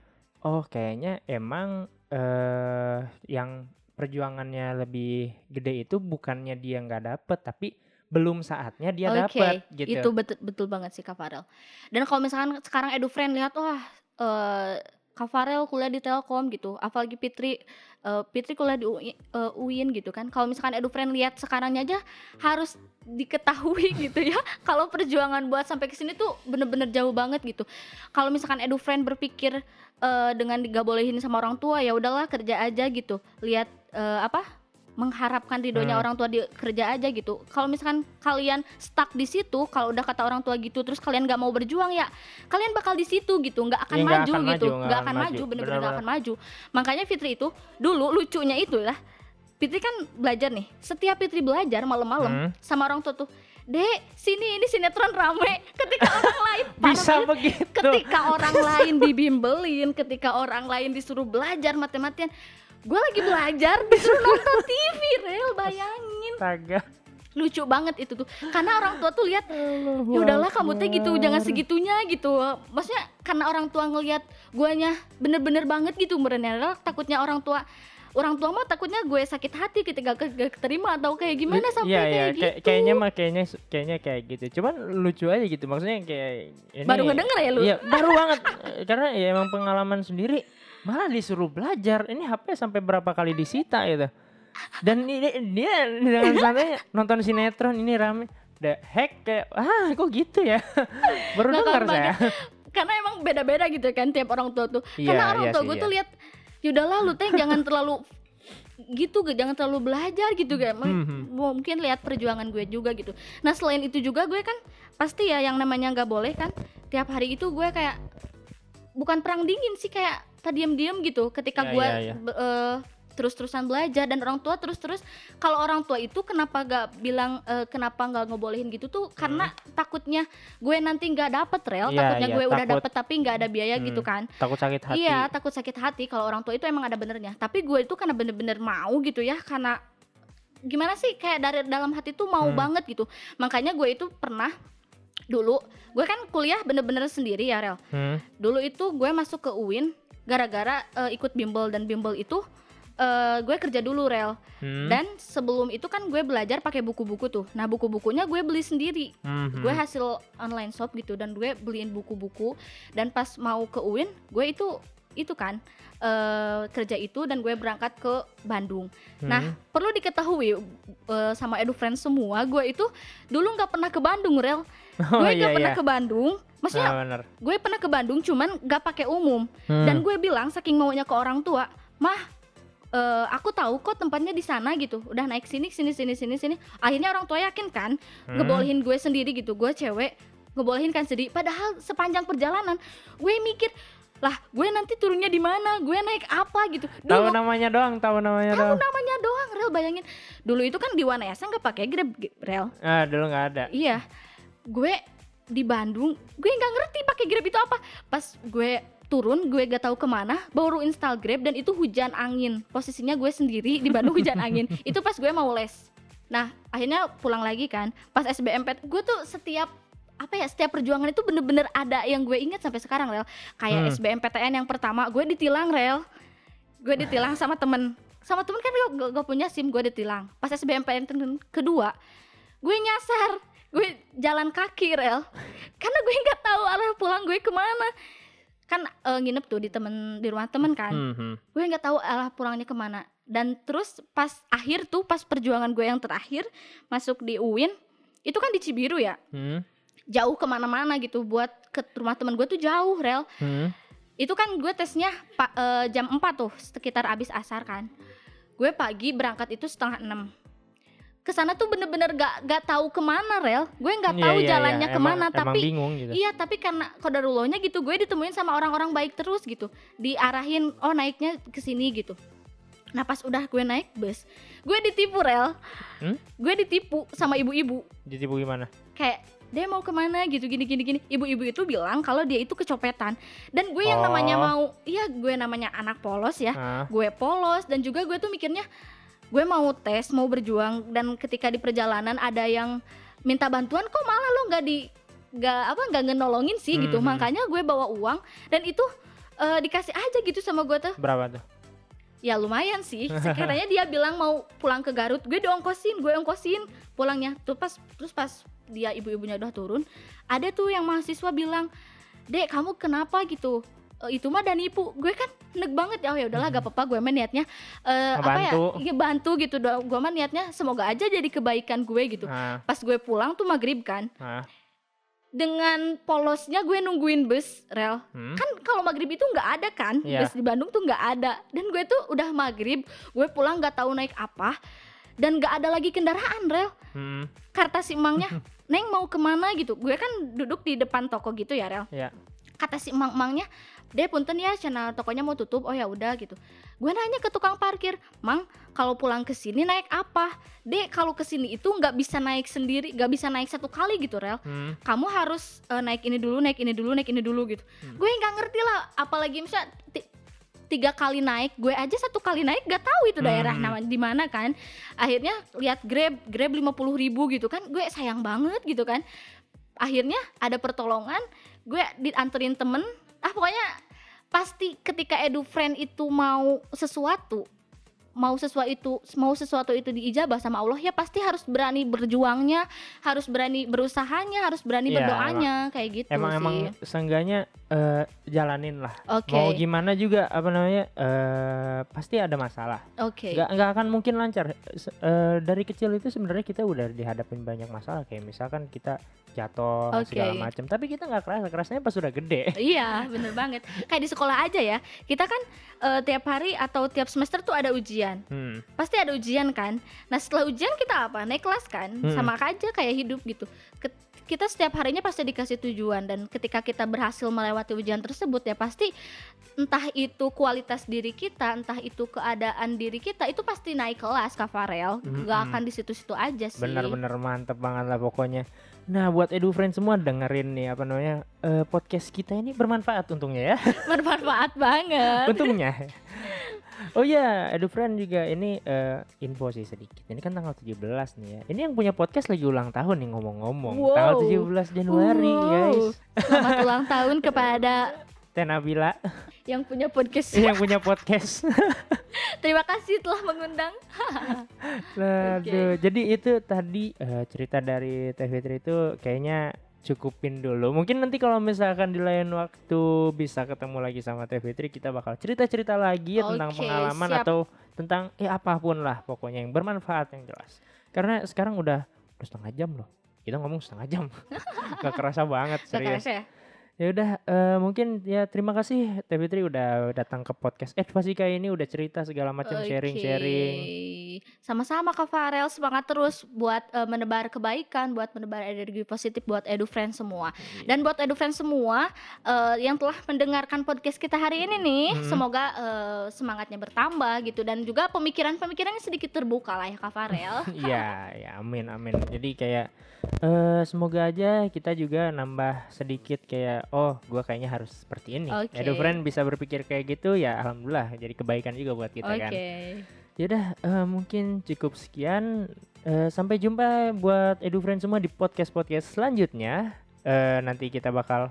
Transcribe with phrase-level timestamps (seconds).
[0.44, 7.68] oh kayaknya emang eh yang perjuangannya lebih gede itu bukannya dia nggak dapet tapi
[8.10, 11.42] belum saatnya dia Oke, dapet gitu itu betul betul banget sih Kak Farel.
[11.90, 13.80] Dan kalau misalkan sekarang EduFriend lihat wah
[14.22, 14.78] eh
[15.14, 17.62] Kak Farel kuliah di Telkom gitu, apalagi Fitri
[18.02, 20.26] eh, Fitri kuliah di UI, eh, UIN gitu kan.
[20.28, 21.98] Kalau misalkan EduFriend lihat sekarangnya aja
[22.42, 22.74] harus
[23.06, 24.38] diketahui gitu ya.
[24.66, 27.62] Kalau perjuangan buat sampai ke sini tuh bener-bener jauh banget gitu.
[28.10, 29.62] Kalau misalkan EduFriend berpikir
[30.02, 33.22] eh, dengan gak bolehin sama orang tua ya udahlah kerja aja gitu.
[33.38, 34.63] Lihat eh, apa?
[34.94, 36.02] Mengharapkan ridhonya Hmm.
[36.02, 37.42] orang tua di kerja aja gitu.
[37.50, 41.36] Kalau misalkan kalian stuck di situ, kalau udah kata orang tua gitu, terus kalian nggak
[41.36, 42.06] mau berjuang ya,
[42.46, 45.80] kalian bakal di situ gitu, nggak akan nggak maju akan gitu, nggak akan maju, bener-bener
[45.82, 46.32] nggak akan maju.
[46.70, 48.94] Makanya Fitri itu dulu lucunya itu lah,
[49.54, 50.66] Fitri kan belajar nih.
[50.78, 52.48] Setiap Fitri belajar malam-malam Hmm.
[52.62, 53.26] sama orang tua tuh,
[53.64, 55.64] Dek, sini ini sinetron rame.
[55.72, 62.28] Ketika orang lain bisa begitu ketika orang lain dibimbelin, ketika orang lain disuruh belajar mati-matian,
[62.84, 66.80] gue lagi belajar disuruh nonton TV, rel bayangin Astaga.
[67.34, 69.48] lucu banget itu tuh karena orang tua tuh lihat
[70.06, 72.30] ya udahlah kamu teh gitu jangan segitunya gitu
[72.70, 74.22] maksudnya karena orang tua ngelihat
[74.54, 77.66] guanya bener-bener banget gitu merenel takutnya orang tua
[78.14, 81.90] orang tua mah takutnya gue sakit hati ketika gak, gak keterima atau kayak gimana sampai
[81.90, 84.44] Iya, iya, kayak gitu kayaknya mah kayaknya kayaknya kayak gitu.
[84.62, 85.66] Cuman lucu aja gitu.
[85.66, 86.32] Maksudnya kayak
[86.78, 88.38] ini baru ngedenger ya lu Iya, baru banget.
[88.86, 90.46] Karena ya emang pengalaman sendiri
[90.84, 92.06] malah disuruh belajar.
[92.06, 94.08] Ini HP sampai berapa kali disita gitu.
[94.80, 98.24] Dan ini dia dengan santainya nonton sinetron ini rame.
[98.54, 100.62] The heck kayak ah kok gitu ya.
[101.36, 102.04] baru Nggak dengar saya.
[102.04, 102.14] ya.
[102.70, 105.66] karena emang beda-beda gitu kan tiap orang tua tuh Iya, karena orang iya tua sih,
[105.66, 105.82] gue iya.
[105.82, 106.08] tuh lihat
[106.58, 107.94] yaudahlah lu teh jangan terlalu
[108.98, 111.22] gitu jangan terlalu belajar gitu kan Hmm, hmm.
[111.30, 114.58] mungkin lihat perjuangan gue juga gitu nah selain itu juga gue kan
[114.94, 116.50] pasti ya yang namanya nggak boleh kan
[116.90, 117.94] tiap hari itu gue kayak
[118.90, 122.14] bukan perang dingin sih kayak tadi diam-diam gitu ketika Iya, gue iya, iya.
[122.14, 122.76] be- eh,
[123.14, 124.98] terus-terusan belajar dan orang tua terus-terus
[125.36, 130.26] kalau orang tua itu kenapa gak bilang eh, kenapa nggak ngebolehin gitu tuh karena takutnya
[130.58, 132.74] gue nanti nggak dapet rel Iya, takutnya iya, gue udah takut.
[132.76, 136.04] dapet tapi nggak ada biaya gitu Hmm, kan takut sakit hati Iya, takut sakit hati
[136.04, 137.32] kalau orang tua itu emang ada benernya.
[137.34, 139.78] Tapi gue itu karena bener-bener mau gitu ya, karena
[140.60, 142.58] gimana sih kayak dari dalam hati tuh mau Hmm.
[142.58, 143.04] banget gitu.
[143.36, 144.50] Makanya gue itu pernah
[145.24, 145.56] dulu,
[145.92, 147.76] gue kan kuliah bener-bener sendiri ya Rel.
[147.88, 152.40] Hmm, Dulu itu gue masuk ke UIN gara-gara eh, ikut bimbel dan bimbel itu
[152.96, 154.36] eh, gue kerja dulu Rel.
[154.64, 157.44] hmm, Dan sebelum itu kan gue belajar pakai buku-buku tuh.
[157.52, 162.56] Nah buku-bukunya gue beli sendiri hmm, gue hasil online shop gitu dan gue beliin buku-buku
[162.96, 164.80] dan pas mau ke UIN gue itu
[165.14, 165.58] itu kan
[165.96, 168.92] eh, kerja itu dan gue berangkat ke Bandung.
[169.18, 169.56] Nah Hmm.
[169.70, 170.58] perlu diketahui
[171.06, 172.84] eh, sama edu friends semua gue itu
[173.26, 174.60] dulu nggak pernah ke Bandung rel.
[175.00, 176.32] oh gue iya nggak pernah iya ke Bandung.
[176.60, 177.20] Maksudnya Ah, bener.
[177.38, 179.84] gue pernah ke Bandung cuman nggak pakai umum Hmm.
[179.84, 182.20] dan gue bilang saking maunya ke orang tua mah
[182.90, 186.54] eh, aku tahu kok tempatnya di sana gitu udah naik sini sini sini sini sini
[186.78, 188.36] akhirnya orang tua yakin kan Hmm.
[188.36, 190.14] ngebolehin gue sendiri gitu gue cewek
[190.52, 192.78] ngebolehin kan sendiri padahal sepanjang perjalanan
[193.14, 193.70] gue mikir
[194.24, 195.84] lah gue nanti turunnya di mana?
[195.84, 196.88] Gue naik apa gitu?
[197.04, 198.80] Tahu namanya doang tahu namanya tahu doang.
[198.80, 200.04] namanya doang rel bayangin.
[200.40, 202.08] Dulu itu kan di Wanayasa nggak pakai grab
[202.40, 202.72] rel.
[202.80, 203.64] Ah dulu nggak ada.
[203.68, 204.00] Iya.
[204.64, 204.96] Gue
[205.44, 207.76] di Bandung gue nggak ngerti pakai grab itu apa.
[208.08, 208.80] Pas gue
[209.12, 212.64] turun gue gak tahu ke mana baru install grab dan itu hujan angin.
[212.72, 214.64] Posisinya gue sendiri di Bandung hujan angin.
[214.88, 215.92] Itu pas gue mau les.
[216.32, 217.92] Nah akhirnya pulang lagi kan.
[218.16, 219.68] Pas SBMPT gue tuh setiap
[220.24, 223.28] apa ya setiap perjuangan itu bener-bener ada yang gue ingat sampai sekarang rel.
[223.60, 223.90] Kayak Hmm.
[223.92, 226.00] SBMPTN yang pertama gue ditilang rel.
[226.80, 227.92] Gue ditilang sama temen.
[228.24, 230.32] Sama temen kan gue, gue, gue punya sim gue ditilang.
[230.40, 231.04] Pas SBMPTN
[231.52, 231.92] kedua
[232.64, 233.30] gue nyasar.
[233.68, 235.20] Gue jalan kaki rel.
[235.82, 237.88] Karena gue nggak tahu arah pulang gue ke mana.
[238.64, 240.92] Kan eh, nginep tuh di temen di rumah temen kan.
[240.94, 241.34] Hmm, hmm.
[241.52, 243.04] gue nggak tahu arah pulangnya ke mana.
[243.24, 246.44] Dan terus pas akhir tuh pas perjuangan gue yang terakhir
[246.88, 247.72] masuk di UIN
[248.24, 249.20] itu kan di Cibiru ya?
[249.28, 249.60] Hmm,
[250.04, 253.24] jauh ke mana-mana gitu buat ke rumah temen gue tuh jauh rel.
[253.36, 253.70] Hmm.
[254.14, 257.90] itu kan gue tesnya pa- eh, jam 4 tuh sekitar abis asar kan.
[258.54, 260.30] Gue pagi berangkat itu setengah 6
[261.18, 263.64] ke sana tuh bener-bener gak, gak tahu ke mana rel.
[263.74, 264.94] Gue nggak Iya, tahu iya, jalannya iya.
[264.94, 266.12] ke mana emang, tapi emang bingung gitu.
[266.12, 269.66] Iya tapi karena kodarullahnya gitu gue ditemuin sama orang-orang baik terus gitu.
[269.96, 272.12] Diarahin oh naiknya ke sini gitu.
[272.92, 274.22] Nah pas udah gue naik bus
[274.62, 275.56] gue ditipu rel.
[275.98, 276.14] Hmm?
[276.36, 277.82] gue ditipu sama ibu-ibu.
[278.04, 278.68] Ditipu gimana?
[278.92, 280.24] Kayak dia mau ke mana?
[280.24, 280.98] gitu gini gini gini.
[281.06, 283.14] Ibu-ibu itu bilang kalau dia itu kecopetan.
[283.48, 284.42] Dan gue yang namanya Oh.
[284.42, 286.52] mau iya gue namanya anak polos ya.
[286.52, 288.64] Ah gue polos dan juga gue tuh mikirnya
[289.28, 292.78] gue mau tes mau berjuang dan ketika di perjalanan ada yang
[293.20, 294.86] minta bantuan kok malah lo nggak di
[295.34, 296.98] nggak apa nggak ngenolongin sih gitu.
[296.98, 297.06] Mhm.
[297.06, 298.84] makanya gue bawa uang dan itu
[299.34, 300.94] eh, dikasih aja gitu sama gue tuh.
[300.94, 301.42] Berapa tuh?
[302.22, 303.10] Ya lumayan sih.
[303.24, 306.62] Sekiranya dia bilang mau pulang ke Garut gue diongkosin gue ongkosin
[306.94, 307.34] pulangnya.
[307.42, 308.30] Tuh pas terus pas
[308.68, 309.82] dia ibu-ibunya udah turun
[310.24, 311.68] ada tuh yang mahasiswa bilang
[312.24, 313.60] dek kamu kenapa gitu?
[314.00, 316.10] "E, itu mah dan nipu gue kan nek banget ya.
[316.12, 317.44] Oh ya udahlah gak apa-apa gue mah niatnya
[317.84, 318.52] eh, apa ya?
[318.80, 319.84] Iya, bantu gitu doang.
[319.84, 322.26] Gue mah niatnya semoga aja jadi kebaikan gue gitu.
[322.26, 324.08] Ah pas gue pulang tuh maghrib kan.
[324.18, 324.42] Ah
[325.34, 327.98] dengan polosnya gue nungguin bus rel.
[328.14, 328.38] Hmm.
[328.38, 329.98] kan kalau maghrib itu nggak ada kan?
[330.06, 330.22] Iya.
[330.22, 331.42] bus di Bandung tuh nggak ada.
[331.50, 334.54] Dan gue tuh udah maghrib gue pulang nggak tahu naik apa.
[335.18, 336.70] Dan nggak ada lagi kendaraan rel.
[336.94, 337.26] Hmm.
[337.50, 338.30] kata si emangnya
[338.70, 339.52] neng mau ke mana?
[339.54, 339.76] gitu.
[339.76, 341.84] Gue kan duduk di depan toko gitu ya rel.
[341.92, 342.10] Ya
[342.54, 343.50] kata si emang-emangnya
[343.94, 345.66] deh punten ya channel tokonya mau tutup.
[345.66, 346.34] Oh ya udah gitu.
[346.80, 348.42] Gue nanya ke tukang parkir mang
[348.74, 350.34] kalau pulang ke sini naik apa?
[350.66, 354.18] Deh kalau ke sini itu nggak bisa naik sendiri nggak bisa naik satu kali gitu
[354.18, 354.40] rel.
[354.42, 354.74] Hmm.
[354.82, 357.62] kamu harus eh, naik ini dulu naik ini dulu naik ini dulu gitu.
[357.62, 358.00] Hmm.
[358.00, 359.70] gue nggak ngerti lah apalagi misalnya
[360.74, 363.62] tiga kali naik gue aja satu kali naik gak tahu itu daerah Hmm.
[363.62, 364.50] nama di mana kan.
[364.98, 369.06] Akhirnya lihat grab grab lima puluh ribu gitu kan gue sayang banget gitu kan.
[369.78, 371.22] Akhirnya ada pertolongan
[371.62, 372.82] gue dianterin temen.
[373.22, 373.66] Ah pokoknya
[374.34, 377.46] pasti ketika edu friend itu mau sesuatu
[378.14, 382.64] mau sesuatu itu mau sesuatu itu diijabah sama Allah ya pasti harus berani berjuangnya
[383.02, 388.78] harus berani berusahanya harus berani Iya, berdoanya kayak gitu emang sih emang seenggaknya eh, jalanin
[388.78, 393.86] lah oke mau gimana juga apa namanya eh pasti ada masalah oke nggak nggak akan
[393.90, 399.02] mungkin lancar eh, dari kecil itu sebenarnya kita udah dihadapin banyak masalah kayak misalkan kita
[399.34, 400.14] jatuh Oke.
[400.14, 403.62] segala macam tapi kita nggak keras kerasnya pas udah gede Iya, bener banget.
[403.90, 404.78] Kayak di sekolah aja ya.
[405.04, 405.40] Kita kan
[405.82, 408.03] eh, tiap hari atau tiap semester tuh ada ujian.
[408.28, 408.76] Hmm.
[408.76, 409.80] Pasti ada ujian kan.
[410.12, 411.24] Nah setelah ujian kita apa?
[411.24, 411.90] Naik kelas kan.
[411.90, 412.12] Hmm.
[412.12, 413.44] Sama aja kayak hidup gitu.
[413.80, 418.56] Ket- kita setiap harinya pasti dikasih tujuan dan ketika kita berhasil melewati ujian tersebut ya
[418.56, 418.88] pasti
[419.54, 424.50] entah itu kualitas diri kita, entah itu keadaan diri kita itu pasti naik kelas Kak
[424.50, 424.98] Farel.
[425.04, 425.28] Mm-mm.
[425.28, 426.58] Gak akan di situ-situ aja sih.
[426.58, 428.48] Bener-bener mantep banget lah pokoknya.
[428.84, 433.54] Nah buat edu friend semua dengerin nih apa namanya eh, podcast kita ini bermanfaat untungnya
[433.54, 433.58] ya.
[433.92, 435.26] Bermanfaat banget.
[435.30, 435.72] untungnya.
[436.98, 440.04] Oh iya, edu friend juga ini eh, info sih sedikit.
[440.06, 440.76] Ini kan tanggal 17
[441.20, 441.40] nih ya.
[441.48, 443.74] Ini yang punya podcast lagi ulang tahun nih ngomong-ngomong.
[443.94, 444.68] Tanggal Wow.
[444.70, 445.44] 17 Januari Wow.
[445.48, 445.86] guys.
[446.20, 447.74] Selamat ulang tahun kepada
[448.34, 448.92] Tenabila
[449.46, 450.34] yang punya podcast.
[450.46, 451.46] yang punya podcast.
[452.42, 453.74] Terima kasih telah mengundang.
[454.98, 459.54] Aduh, jadi itu tadi eh, cerita dari Teh Fitri itu kayaknya
[459.84, 460.72] cukupin dulu.
[460.72, 462.80] Mungkin nanti kalau misalkan di lain waktu
[463.12, 467.22] bisa ketemu lagi sama Teh Fitri, kita bakal cerita-cerita lagi ya tentang pengalaman siap.
[467.22, 467.38] atau
[467.76, 470.64] tentang eh apa pun lah pokoknya yang bermanfaat yang jelas.
[470.88, 471.84] Karena sekarang udah,
[472.16, 472.88] udah setengah jam loh.
[473.24, 474.04] Kita ngomong setengah jam.
[474.82, 476.00] Gak kerasa banget Gak serius.
[476.00, 476.22] kerasa ya?
[476.74, 481.38] Ya udah eh, mungkin ya terima kasih Teh Fitri udah datang ke podcast Advasi kali
[481.38, 482.66] ini udah cerita segala macam Oke.
[482.66, 484.18] sharing-sharing.
[484.42, 489.70] Sama-sama Kak Farel, semangat terus buat eh, menebar kebaikan, buat menebar energi positif buat Edu
[489.70, 490.34] Friends semua.
[490.34, 490.74] Iya.
[490.74, 491.94] Dan buat Edu Friends semua
[492.26, 495.06] eh, yang telah mendengarkan podcast kita hari ini nih, Hmm.
[495.06, 500.42] semoga eh, semangatnya bertambah gitu dan juga pemikiran-pemikirannya sedikit terbuka lah ya Kak Farel.
[500.66, 501.94] Iya, ya amin amin.
[502.10, 502.66] Jadi kayak
[503.20, 508.30] eh semoga aja kita juga nambah sedikit kayak oh gua kayaknya harus seperti ini.
[508.32, 508.56] Oke.
[508.56, 512.20] Edu friend bisa berpikir kayak gitu ya alhamdulillah jadi kebaikan juga buat kita Oke.
[512.22, 512.32] kan.
[513.14, 515.50] Yaudah eh, mungkin cukup sekian.
[515.84, 519.76] Eh, sampai jumpa buat Edu friend semua di podcast podcast selanjutnya.
[520.04, 521.28] Eh, nanti kita bakal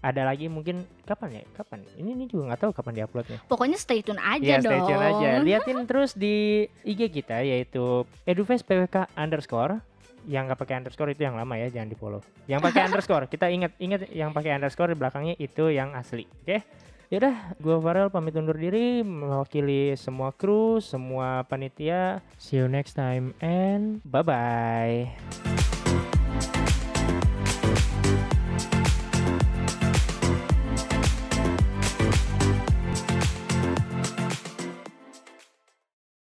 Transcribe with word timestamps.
ada 0.00 0.22
lagi 0.24 0.48
mungkin 0.48 0.80
kapan 1.04 1.40
ya? 1.40 1.42
Kapan? 1.52 1.84
Ini 2.00 2.16
ini 2.16 2.24
juga 2.24 2.48
nggak 2.52 2.60
tahu 2.64 2.72
kapan 2.72 3.04
diuploadnya. 3.04 3.38
Pokoknya 3.44 3.76
stay 3.76 4.00
tune 4.00 4.16
aja 4.16 4.40
Ya 4.40 4.58
stay 4.64 4.80
dong. 4.80 4.88
tune 4.88 5.04
aja. 5.04 5.28
Liatin 5.46 5.84
terus 5.84 6.16
di 6.16 6.64
IG 6.88 7.12
kita 7.12 7.44
yaitu 7.44 8.08
edufest 8.24 8.64
PWK 8.64 9.12
underscore. 9.12 9.84
Yang 10.30 10.42
nggak 10.54 10.60
pakai 10.62 10.74
underscore 10.78 11.10
itu 11.10 11.26
yang 11.26 11.34
lama 11.34 11.58
ya, 11.58 11.66
jangan 11.74 11.90
di 11.90 11.98
follow. 11.98 12.22
Yang 12.46 12.60
pakai 12.70 12.80
underscore, 12.86 13.26
kita 13.26 13.50
ingat 13.50 13.74
ingat 13.82 14.06
yang 14.14 14.30
pakai 14.30 14.54
underscore 14.54 14.94
di 14.94 14.96
belakangnya 14.96 15.34
itu 15.42 15.74
yang 15.74 15.90
asli. 15.98 16.30
Oke? 16.46 16.62
Yaudah, 17.10 17.58
gua 17.58 17.82
Farel 17.82 18.06
pamit 18.06 18.38
undur 18.38 18.54
diri 18.54 19.02
mewakili 19.02 19.98
semua 19.98 20.30
kru, 20.30 20.78
semua 20.78 21.42
panitia. 21.42 22.22
See 22.38 22.62
you 22.62 22.70
next 22.70 22.94
time 22.94 23.34
and 23.42 23.98
bye 24.06 24.22
bye. 24.22 25.10